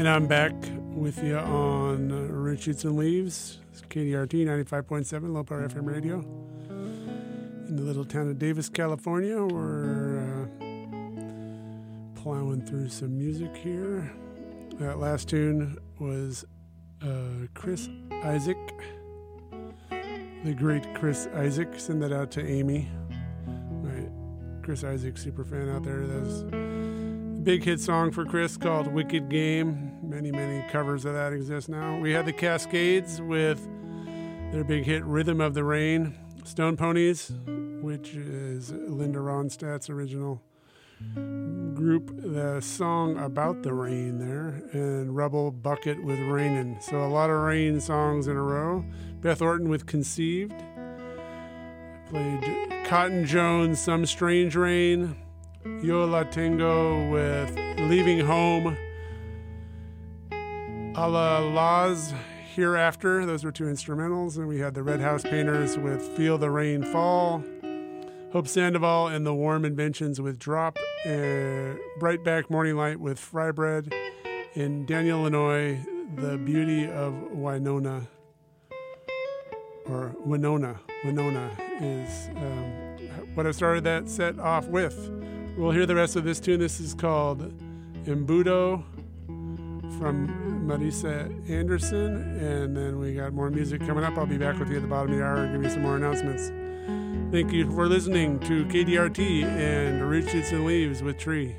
And 0.00 0.08
I'm 0.08 0.26
back 0.26 0.54
with 0.94 1.22
you 1.22 1.36
on 1.36 2.10
and 2.10 2.96
Leaves, 2.96 3.58
It's 3.70 3.82
KDRT 3.82 4.46
95.7 4.46 5.34
Low 5.34 5.44
Power 5.44 5.68
FM 5.68 5.84
radio. 5.84 6.20
In 7.68 7.76
the 7.76 7.82
little 7.82 8.06
town 8.06 8.30
of 8.30 8.38
Davis, 8.38 8.70
California, 8.70 9.44
we're 9.44 10.20
uh, 10.22 10.46
plowing 12.18 12.64
through 12.64 12.88
some 12.88 13.18
music 13.18 13.54
here. 13.54 14.10
That 14.78 14.98
last 14.98 15.28
tune 15.28 15.76
was 15.98 16.46
uh, 17.02 17.46
Chris 17.52 17.90
Isaak, 18.24 18.56
the 19.90 20.54
great 20.54 20.94
Chris 20.94 21.28
Isaak. 21.34 21.78
Send 21.78 22.02
that 22.02 22.12
out 22.14 22.30
to 22.30 22.50
Amy, 22.50 22.88
my 23.82 24.08
Chris 24.62 24.82
Isaak 24.82 25.18
super 25.18 25.44
fan 25.44 25.68
out 25.68 25.82
there. 25.82 26.06
That's 26.06 26.40
a 26.40 27.40
big 27.42 27.64
hit 27.64 27.80
song 27.80 28.10
for 28.12 28.24
Chris 28.24 28.56
called 28.56 28.86
Wicked 28.86 29.28
Game. 29.28 29.89
Many, 30.20 30.32
many 30.32 30.68
covers 30.68 31.06
of 31.06 31.14
that 31.14 31.32
exist 31.32 31.70
now. 31.70 31.98
We 31.98 32.12
had 32.12 32.26
the 32.26 32.32
Cascades 32.34 33.22
with 33.22 33.66
their 34.52 34.64
big 34.64 34.84
hit 34.84 35.02
Rhythm 35.02 35.40
of 35.40 35.54
the 35.54 35.64
Rain. 35.64 36.14
Stone 36.44 36.76
Poneys, 36.76 37.32
which 37.80 38.12
is 38.16 38.70
Linda 38.70 39.18
Ronstadt's 39.18 39.88
original 39.88 40.42
group, 41.72 42.12
the 42.18 42.60
song 42.60 43.16
about 43.16 43.62
the 43.62 43.72
rain 43.72 44.18
there, 44.18 44.62
and 44.72 45.16
Rebel 45.16 45.52
Bucket 45.52 46.04
with 46.04 46.18
Rainin'. 46.18 46.82
So 46.82 47.02
a 47.02 47.08
lot 47.08 47.30
of 47.30 47.40
rain 47.40 47.80
songs 47.80 48.28
in 48.28 48.36
a 48.36 48.42
row. 48.42 48.84
Beth 49.22 49.40
Orton 49.40 49.70
with 49.70 49.86
Conceived. 49.86 50.62
Played 52.10 52.84
Cotton 52.84 53.24
Jones, 53.24 53.80
Some 53.80 54.04
Strange 54.04 54.54
Rain. 54.54 55.16
Yo 55.82 56.04
La 56.04 56.24
Tengo 56.24 57.10
with 57.10 57.56
Leaving 57.88 58.20
Home. 58.20 58.76
A 60.96 61.08
la 61.08 61.38
Laws 61.38 62.12
Hereafter. 62.54 63.24
Those 63.24 63.44
were 63.44 63.52
two 63.52 63.64
instrumentals. 63.64 64.36
And 64.38 64.48
we 64.48 64.58
had 64.58 64.74
the 64.74 64.82
Red 64.82 65.00
House 65.00 65.22
Painters 65.22 65.78
with 65.78 66.02
Feel 66.16 66.36
the 66.36 66.50
Rain 66.50 66.82
Fall. 66.82 67.44
Hope 68.32 68.48
Sandoval 68.48 69.06
and 69.08 69.24
the 69.24 69.34
Warm 69.34 69.64
Inventions 69.64 70.20
with 70.20 70.38
Drop 70.38 70.78
uh, 71.06 71.74
Bright 71.98 72.24
Back 72.24 72.50
Morning 72.50 72.76
Light 72.76 72.98
with 72.98 73.20
Fry 73.20 73.52
Bread. 73.52 73.94
In 74.54 74.84
Daniel 74.84 75.22
Lanois, 75.22 75.78
The 76.16 76.36
Beauty 76.38 76.86
of 76.90 77.14
Wynona, 77.34 78.08
or 79.86 80.14
Wynona. 80.26 80.76
Wynona 81.04 81.50
is 81.80 82.28
um, 82.36 83.34
what 83.34 83.46
I 83.46 83.52
started 83.52 83.84
that 83.84 84.08
set 84.08 84.40
off 84.40 84.66
with. 84.66 85.08
We'll 85.56 85.70
hear 85.70 85.86
the 85.86 85.94
rest 85.94 86.16
of 86.16 86.24
this 86.24 86.40
tune. 86.40 86.58
This 86.58 86.80
is 86.80 86.94
called 86.94 87.52
Embudo 88.06 88.82
from 89.98 90.28
Marisa 90.66 91.50
Anderson. 91.50 92.38
And 92.38 92.76
then 92.76 92.98
we 92.98 93.14
got 93.14 93.32
more 93.32 93.50
music 93.50 93.80
coming 93.86 94.04
up. 94.04 94.16
I'll 94.16 94.26
be 94.26 94.38
back 94.38 94.58
with 94.58 94.70
you 94.70 94.76
at 94.76 94.82
the 94.82 94.88
bottom 94.88 95.12
of 95.12 95.18
the 95.18 95.24
hour 95.24 95.36
and 95.36 95.52
give 95.52 95.64
you 95.64 95.70
some 95.70 95.82
more 95.82 95.96
announcements. 95.96 96.50
Thank 97.32 97.52
you 97.52 97.70
for 97.70 97.86
listening 97.86 98.40
to 98.40 98.64
KDRT 98.66 99.44
and 99.44 100.00
and 100.52 100.66
Leaves 100.66 101.02
with 101.02 101.18
Tree. 101.18 101.56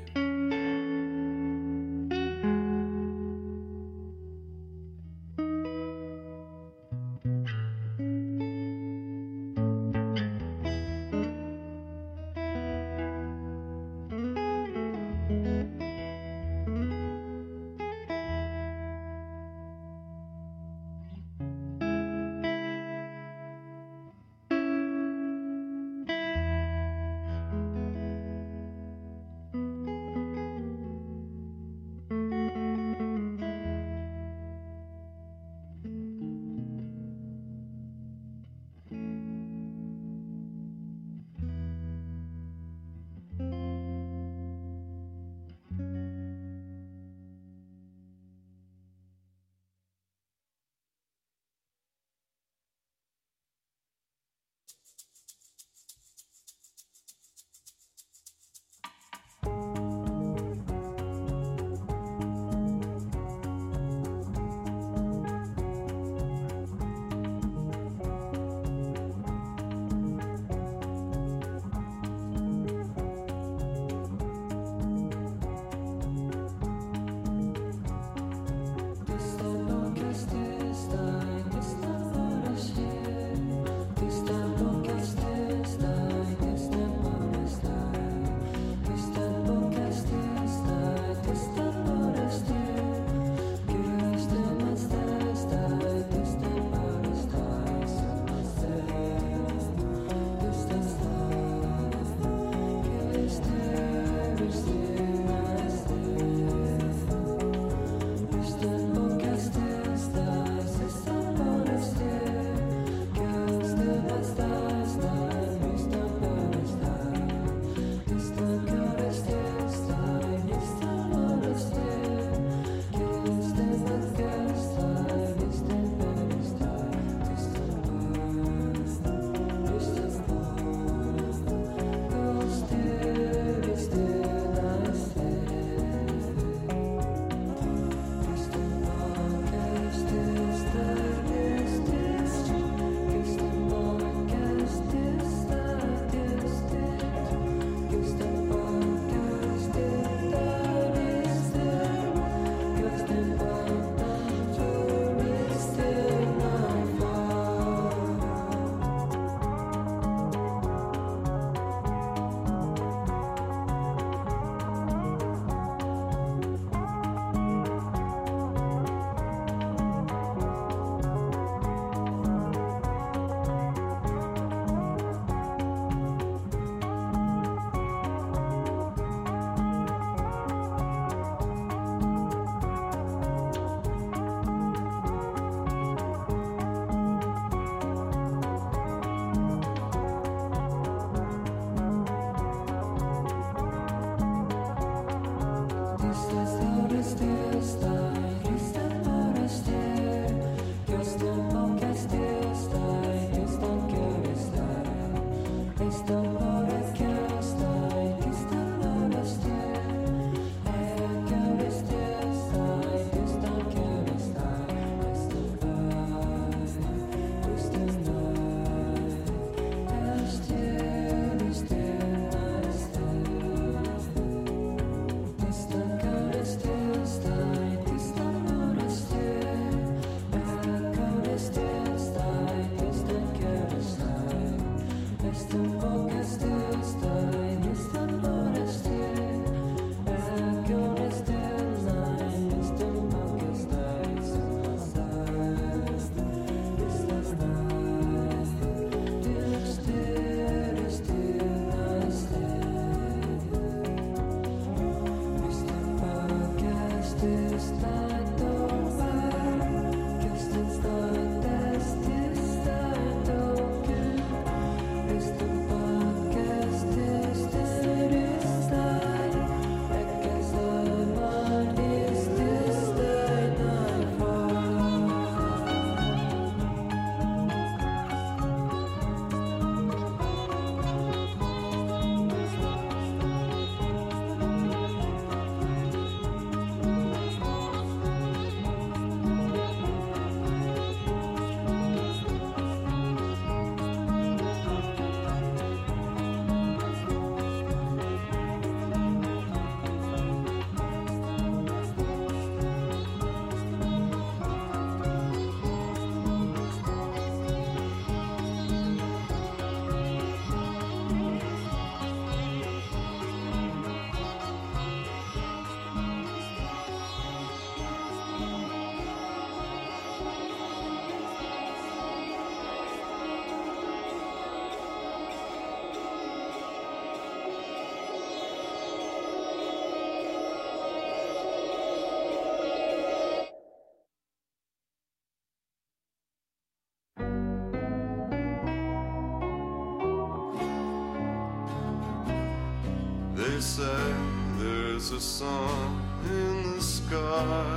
A 345.14 345.20
sun 345.20 346.00
in 346.24 346.76
the 346.76 346.82
sky. 346.82 347.71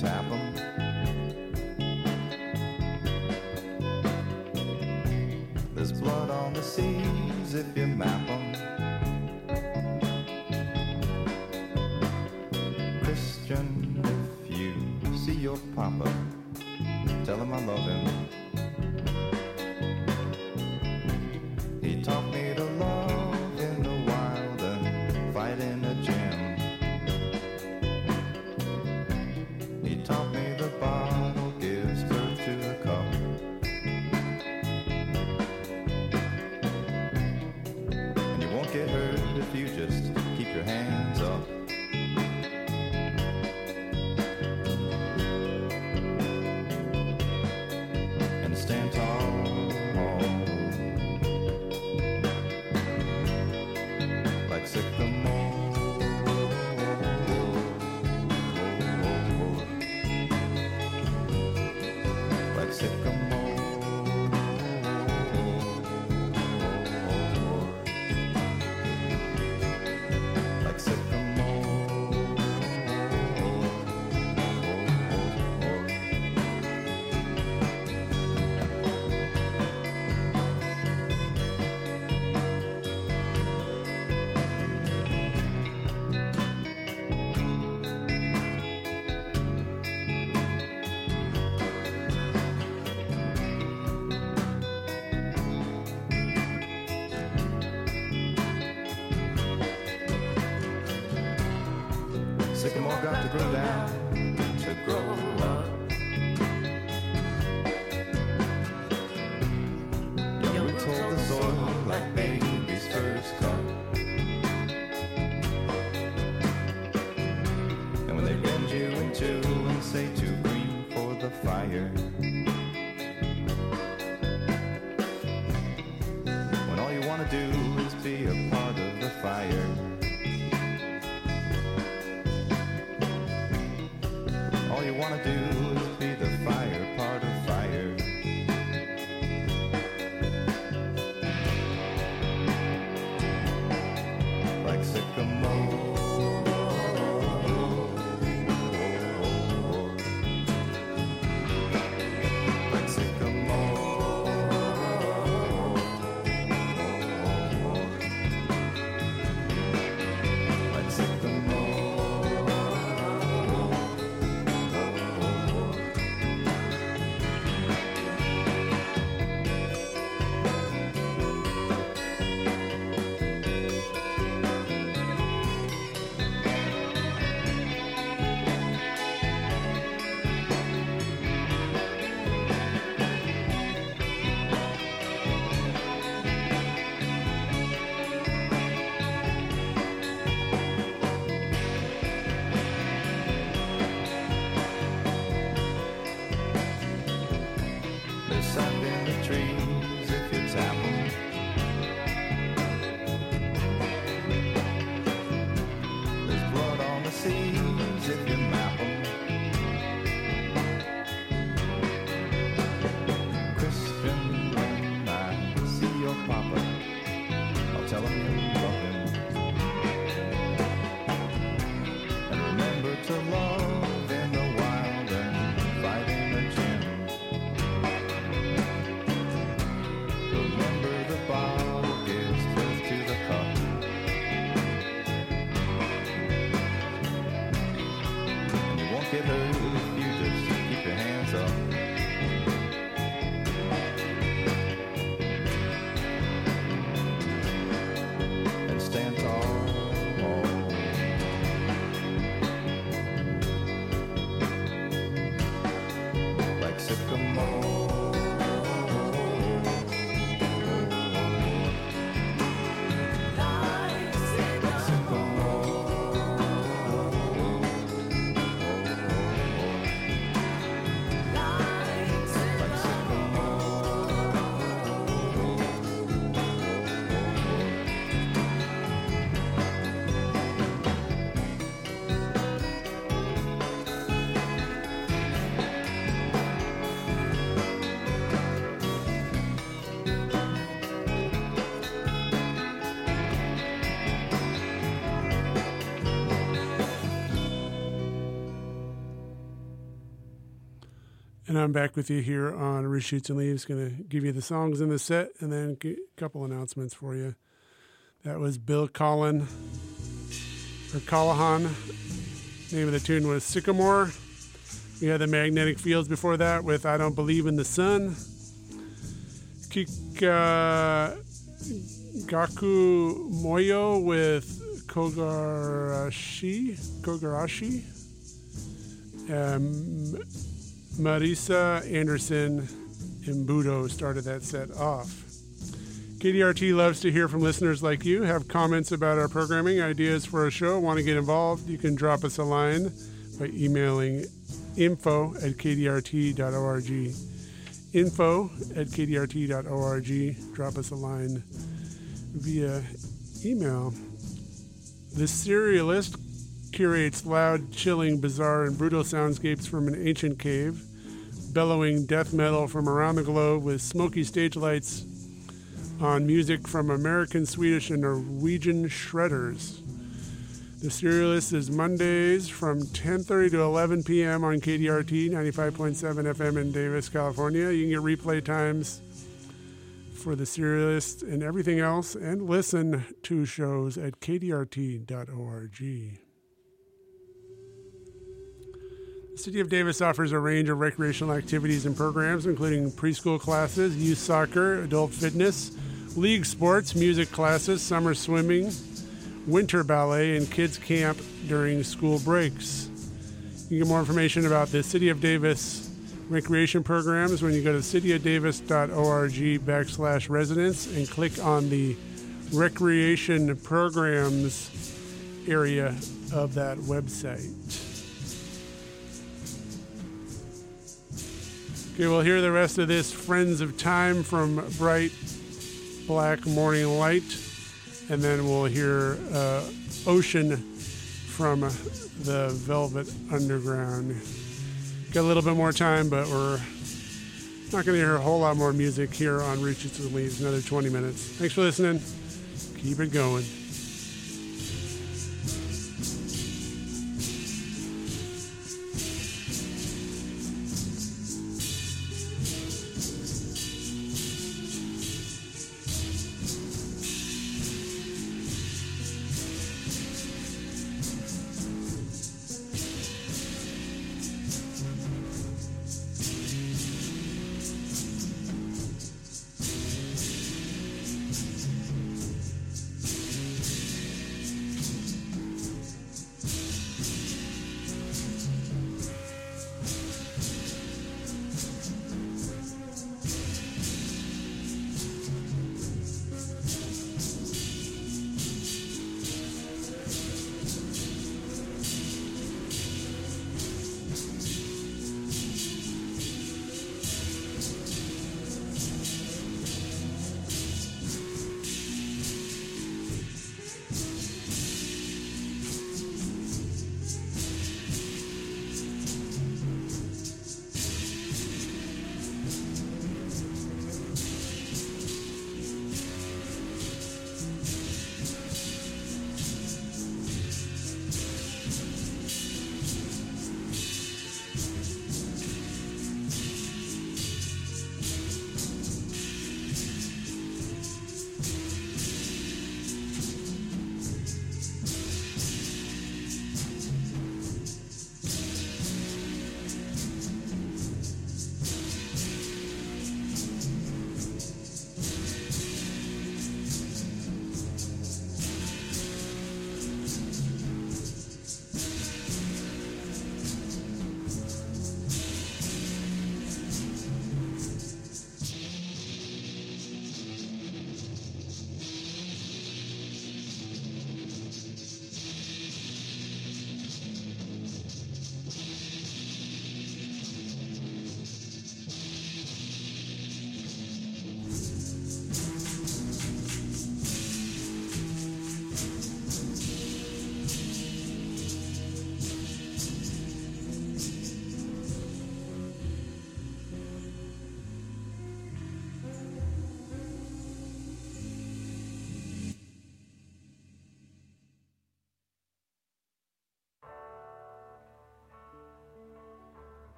Tap 0.00 0.37
And 301.58 301.64
I'm 301.64 301.72
back 301.72 301.96
with 301.96 302.08
you 302.08 302.20
here 302.22 302.54
on 302.54 302.84
Reshoots 302.84 303.30
and 303.30 303.38
Leaves. 303.38 303.64
Going 303.64 303.90
to 303.90 304.04
give 304.04 304.24
you 304.24 304.30
the 304.30 304.40
songs 304.40 304.80
in 304.80 304.90
the 304.90 304.98
set 305.00 305.30
and 305.40 305.52
then 305.52 305.76
a 305.84 305.96
couple 306.16 306.44
announcements 306.44 306.94
for 306.94 307.16
you. 307.16 307.34
That 308.22 308.38
was 308.38 308.58
Bill 308.58 308.86
Collin 308.86 309.48
or 310.94 311.00
Callahan. 311.00 311.62
Name 312.70 312.86
of 312.86 312.92
the 312.92 313.00
tune 313.00 313.26
was 313.26 313.42
Sycamore. 313.42 314.12
We 315.00 315.08
had 315.08 315.20
the 315.20 315.26
Magnetic 315.26 315.80
Fields 315.80 316.06
before 316.06 316.36
that 316.36 316.62
with 316.62 316.86
I 316.86 316.96
Don't 316.96 317.16
Believe 317.16 317.48
in 317.48 317.56
the 317.56 317.64
Sun. 317.64 318.10
Kika 319.70 321.18
Gaku 322.28 323.30
Moyo 323.30 324.04
with 324.04 324.86
Kogarashi. 324.86 326.78
Kogarashi. 327.02 327.82
Um, 329.28 330.22
Marisa 330.98 331.88
Anderson 331.92 332.62
Embudo 333.22 333.88
started 333.88 334.24
that 334.24 334.42
set 334.42 334.70
off. 334.72 335.24
KDRT 336.18 336.74
loves 336.74 336.98
to 337.00 337.12
hear 337.12 337.28
from 337.28 337.40
listeners 337.40 337.84
like 337.84 338.04
you. 338.04 338.22
Have 338.22 338.48
comments 338.48 338.90
about 338.90 339.18
our 339.18 339.28
programming, 339.28 339.80
ideas 339.80 340.26
for 340.26 340.48
a 340.48 340.50
show, 340.50 340.80
want 340.80 340.98
to 340.98 341.04
get 341.04 341.16
involved? 341.16 341.68
You 341.68 341.78
can 341.78 341.94
drop 341.94 342.24
us 342.24 342.38
a 342.38 342.42
line 342.42 342.92
by 343.38 343.46
emailing 343.46 344.24
info 344.76 345.34
at 345.36 345.52
kdrt.org. 345.52 347.14
Info 347.92 348.50
at 348.74 348.88
kdrt.org. 348.88 350.54
Drop 350.54 350.76
us 350.76 350.90
a 350.90 350.96
line 350.96 351.44
via 352.34 352.82
email. 353.44 353.94
The 355.14 355.24
Serialist 355.24 356.18
curates 356.72 357.24
loud, 357.24 357.72
chilling, 357.72 358.20
bizarre, 358.20 358.64
and 358.64 358.76
brutal 358.76 359.02
soundscapes 359.02 359.68
from 359.68 359.88
an 359.88 360.06
ancient 360.06 360.38
cave, 360.38 360.82
bellowing 361.52 362.06
death 362.06 362.32
metal 362.32 362.66
from 362.66 362.88
around 362.88 363.16
the 363.16 363.22
globe 363.22 363.62
with 363.62 363.80
smoky 363.80 364.24
stage 364.24 364.56
lights 364.56 365.04
on 366.00 366.26
music 366.26 366.68
from 366.68 366.90
American, 366.90 367.44
Swedish, 367.46 367.90
and 367.90 368.02
Norwegian 368.02 368.88
shredders. 368.88 369.80
The 370.80 370.88
Serialist 370.88 371.52
is 371.52 371.70
Mondays 371.72 372.48
from 372.48 372.82
10:30 372.82 373.50
to 373.50 373.62
11 373.62 374.04
p.m. 374.04 374.44
on 374.44 374.60
KDRT 374.60 375.30
95.7 375.30 376.34
FM 376.34 376.56
in 376.56 376.70
Davis, 376.70 377.08
California. 377.08 377.70
You 377.70 377.84
can 377.84 378.04
get 378.04 378.18
replay 378.18 378.44
times 378.44 379.00
for 380.14 380.36
the 380.36 380.44
Serialist 380.44 381.22
and 381.22 381.42
everything 381.42 381.80
else, 381.80 382.14
and 382.14 382.48
listen 382.48 383.04
to 383.24 383.44
shows 383.44 383.98
at 383.98 384.20
kdrt.org. 384.20 385.78
The 385.78 386.12
City 389.38 389.60
of 389.60 389.68
Davis 389.68 390.02
offers 390.02 390.32
a 390.32 390.38
range 390.38 390.68
of 390.68 390.80
recreational 390.80 391.32
activities 391.32 391.86
and 391.86 391.96
programs, 391.96 392.44
including 392.44 392.90
preschool 392.90 393.38
classes, 393.38 393.96
youth 393.96 394.18
soccer, 394.18 394.82
adult 394.82 395.12
fitness, 395.12 395.70
league 396.16 396.44
sports, 396.44 396.96
music 396.96 397.30
classes, 397.30 397.80
summer 397.80 398.14
swimming, 398.14 398.72
winter 399.46 399.84
ballet, 399.84 400.36
and 400.36 400.50
kids 400.50 400.76
camp 400.76 401.20
during 401.46 401.84
school 401.84 402.18
breaks. 402.18 402.90
You 403.62 403.68
can 403.68 403.78
get 403.78 403.86
more 403.86 404.00
information 404.00 404.44
about 404.44 404.68
the 404.68 404.82
City 404.82 405.08
of 405.08 405.20
Davis 405.20 405.88
recreation 406.28 406.82
programs 406.82 407.40
when 407.40 407.52
you 407.52 407.62
go 407.62 407.72
to 407.72 407.78
cityofdavis.org 407.78 409.32
backslash 409.64 410.28
residents 410.28 410.88
and 410.96 411.08
click 411.08 411.42
on 411.44 411.70
the 411.70 411.96
recreation 412.52 413.54
programs 413.58 414.68
area 415.46 415.94
of 416.32 416.54
that 416.54 416.76
website. 416.78 417.87
Okay, 421.98 422.06
we'll 422.06 422.20
hear 422.20 422.40
the 422.40 422.52
rest 422.52 422.78
of 422.78 422.86
this 422.86 423.12
Friends 423.12 423.60
of 423.60 423.76
Time 423.76 424.22
from 424.22 424.64
Bright 424.78 425.10
Black 426.06 426.46
Morning 426.46 426.86
Light, 426.96 427.24
and 428.08 428.22
then 428.22 428.44
we'll 428.44 428.66
hear 428.66 429.18
uh, 429.34 429.64
Ocean 430.06 430.58
from 430.58 431.62
the 431.62 432.50
Velvet 432.52 433.12
Underground. 433.32 434.14
Got 435.12 435.22
a 435.22 435.26
little 435.26 435.42
bit 435.42 435.56
more 435.56 435.72
time, 435.72 436.08
but 436.08 436.28
we're 436.28 436.60
not 437.72 437.84
going 437.84 437.86
to 437.86 437.94
hear 437.94 438.14
a 438.14 438.20
whole 438.20 438.38
lot 438.38 438.56
more 438.56 438.72
music 438.72 439.12
here 439.12 439.42
on 439.42 439.60
Roots 439.60 439.98
and 439.98 440.14
Leaves. 440.14 440.40
Another 440.40 440.60
20 440.60 440.90
minutes. 440.90 441.20
Thanks 441.20 441.54
for 441.54 441.62
listening. 441.62 442.00
Keep 442.80 443.00
it 443.00 443.12
going. 443.12 443.44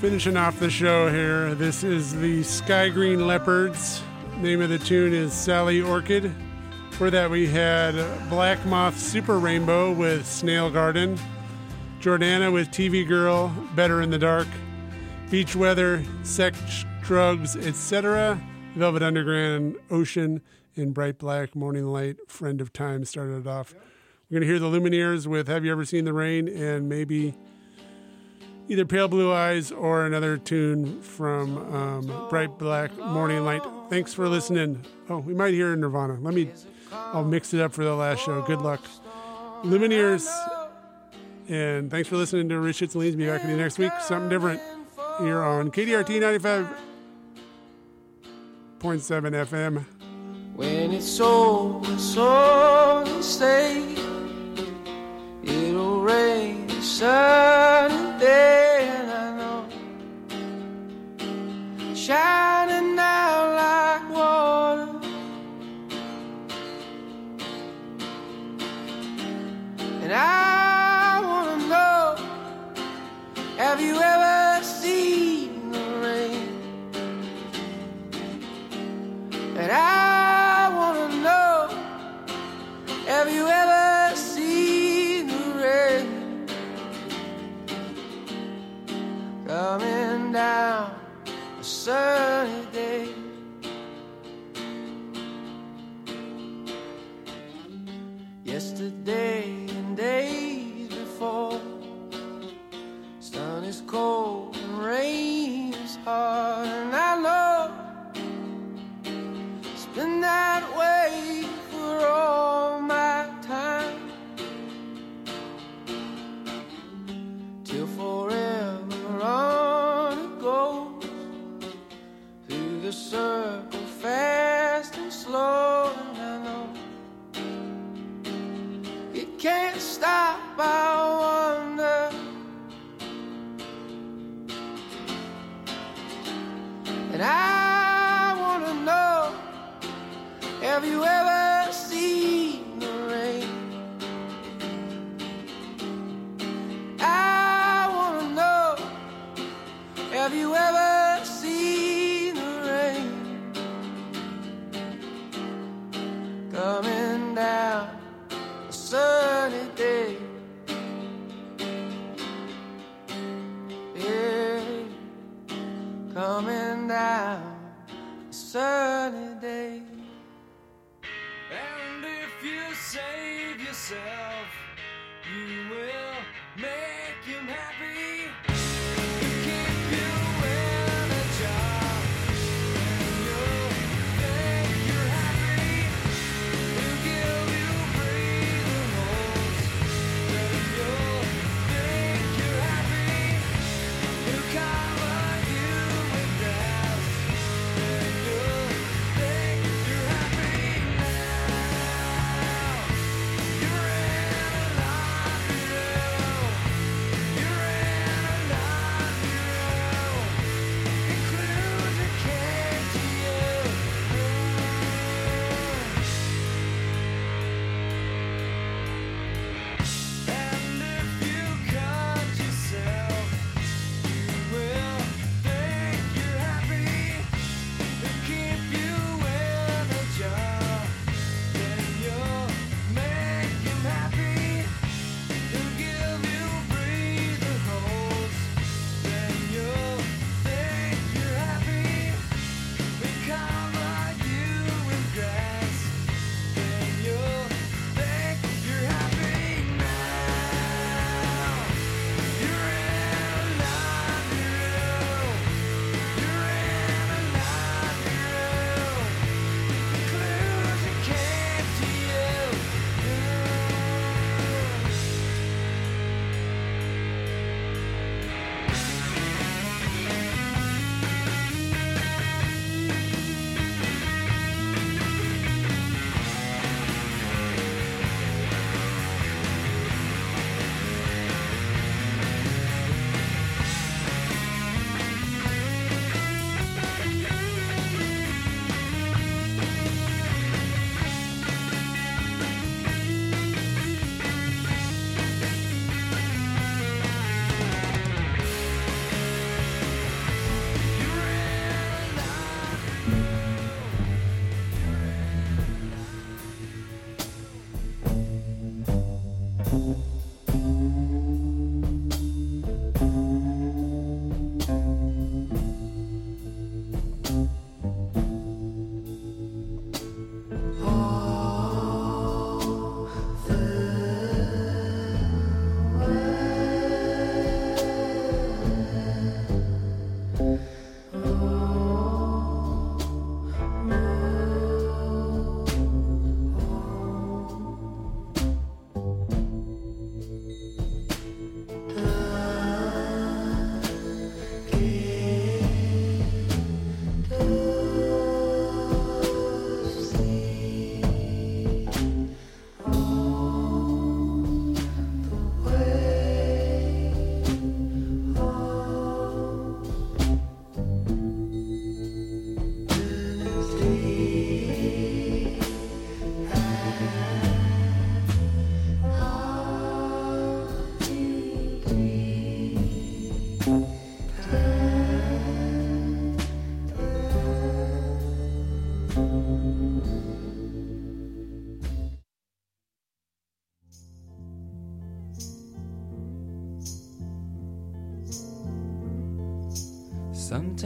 Finishing 0.00 0.36
off 0.36 0.60
the 0.60 0.70
show 0.70 1.10
here, 1.10 1.56
this 1.56 1.82
is 1.82 2.14
the 2.14 2.40
Skygreen 2.42 3.26
Leopards. 3.26 4.00
Name 4.36 4.60
of 4.60 4.68
the 4.68 4.78
tune 4.78 5.12
is 5.12 5.32
Sally 5.32 5.82
Orchid. 5.82 6.32
For 6.92 7.10
that, 7.10 7.28
we 7.28 7.48
had 7.48 7.96
Black 8.30 8.64
Moth 8.64 8.96
Super 8.96 9.40
Rainbow 9.40 9.90
with 9.90 10.24
Snail 10.24 10.70
Garden, 10.70 11.18
Jordana 11.98 12.52
with 12.52 12.70
TV 12.70 13.06
Girl, 13.06 13.48
Better 13.74 14.00
in 14.00 14.10
the 14.10 14.20
Dark, 14.20 14.46
Beach 15.32 15.56
Weather, 15.56 16.04
Sex, 16.22 16.84
Drugs, 17.02 17.56
etc., 17.56 18.40
Velvet 18.76 19.02
Underground, 19.02 19.74
Ocean, 19.90 20.40
and 20.76 20.94
Bright 20.94 21.18
Black 21.18 21.56
Morning 21.56 21.86
Light, 21.86 22.18
Friend 22.28 22.60
of 22.60 22.72
Time 22.72 23.04
started 23.04 23.38
it 23.38 23.46
off. 23.48 23.74
We're 24.30 24.38
going 24.38 24.42
to 24.42 24.46
hear 24.46 24.60
the 24.60 24.66
Lumineers 24.66 25.26
with 25.26 25.48
Have 25.48 25.64
You 25.64 25.72
Ever 25.72 25.84
Seen 25.84 26.04
the 26.04 26.12
Rain 26.12 26.46
and 26.46 26.88
maybe 26.88 27.34
either 28.68 28.84
Pale 28.84 29.08
Blue 29.08 29.32
Eyes 29.32 29.72
or 29.72 30.04
another 30.04 30.36
tune 30.36 31.00
from 31.02 31.56
um, 31.74 32.28
Bright 32.28 32.58
Black 32.58 32.96
Morning 32.98 33.44
Light. 33.44 33.62
Thanks 33.88 34.12
for 34.12 34.28
listening. 34.28 34.84
Oh, 35.08 35.18
we 35.18 35.34
might 35.34 35.54
hear 35.54 35.74
Nirvana. 35.74 36.18
Let 36.20 36.34
me, 36.34 36.50
I'll 36.92 37.24
mix 37.24 37.54
it 37.54 37.60
up 37.60 37.72
for 37.72 37.84
the 37.84 37.94
last 37.94 38.24
show. 38.24 38.42
Good 38.42 38.60
luck. 38.60 38.82
Lumineers, 39.62 40.28
and 41.48 41.90
thanks 41.90 42.08
for 42.08 42.16
listening 42.16 42.48
to 42.50 42.60
Roots, 42.60 42.78
Shoots 42.78 42.94
and 42.94 43.02
Leaves. 43.02 43.16
Be 43.16 43.26
back 43.26 43.42
with 43.42 43.50
you 43.50 43.56
next 43.56 43.78
week. 43.78 43.92
Something 44.00 44.28
different 44.28 44.60
here 45.18 45.42
on 45.42 45.70
KDRT 45.70 46.20
95.7 46.20 46.66
FM. 48.80 49.84
When 50.54 50.92
it's 50.92 51.18
over, 51.20 51.98
so 51.98 53.04
say 53.20 53.94
it'll 55.42 56.00
rain 56.00 56.68
a 56.70 58.07
and 58.26 59.10
I 59.10 59.36
know 59.36 59.66
shining 61.94 62.98
out 62.98 63.54
like 63.54 64.10
water. 64.10 64.88
And 70.02 70.12
I 70.12 71.20
wanna 71.22 71.68
know, 71.68 72.16
have 73.56 73.80
you 73.80 74.00
ever 74.00 74.17
Coming 89.68 90.32
down 90.32 90.98
a 91.60 91.62
sunny 91.62 92.64
day. 92.72 93.08
Yesterday 98.44 99.66
and 99.68 99.94
days 99.94 100.88
before 100.88 101.60
Sun 103.20 103.64
is 103.64 103.82
cold 103.86 104.56
and 104.56 104.78
rain 104.78 105.74
is 105.74 105.96
hard 105.96 106.57
Have 140.78 140.86
you 140.86 141.04
ever 141.04 141.72
seen 141.72 142.78
the 142.78 142.86
rain? 143.10 143.48
I 147.00 147.90
wanna 147.92 148.28
know 148.32 148.76
Have 150.12 150.32
you 150.36 150.54
ever 150.54 150.87
save 173.88 174.27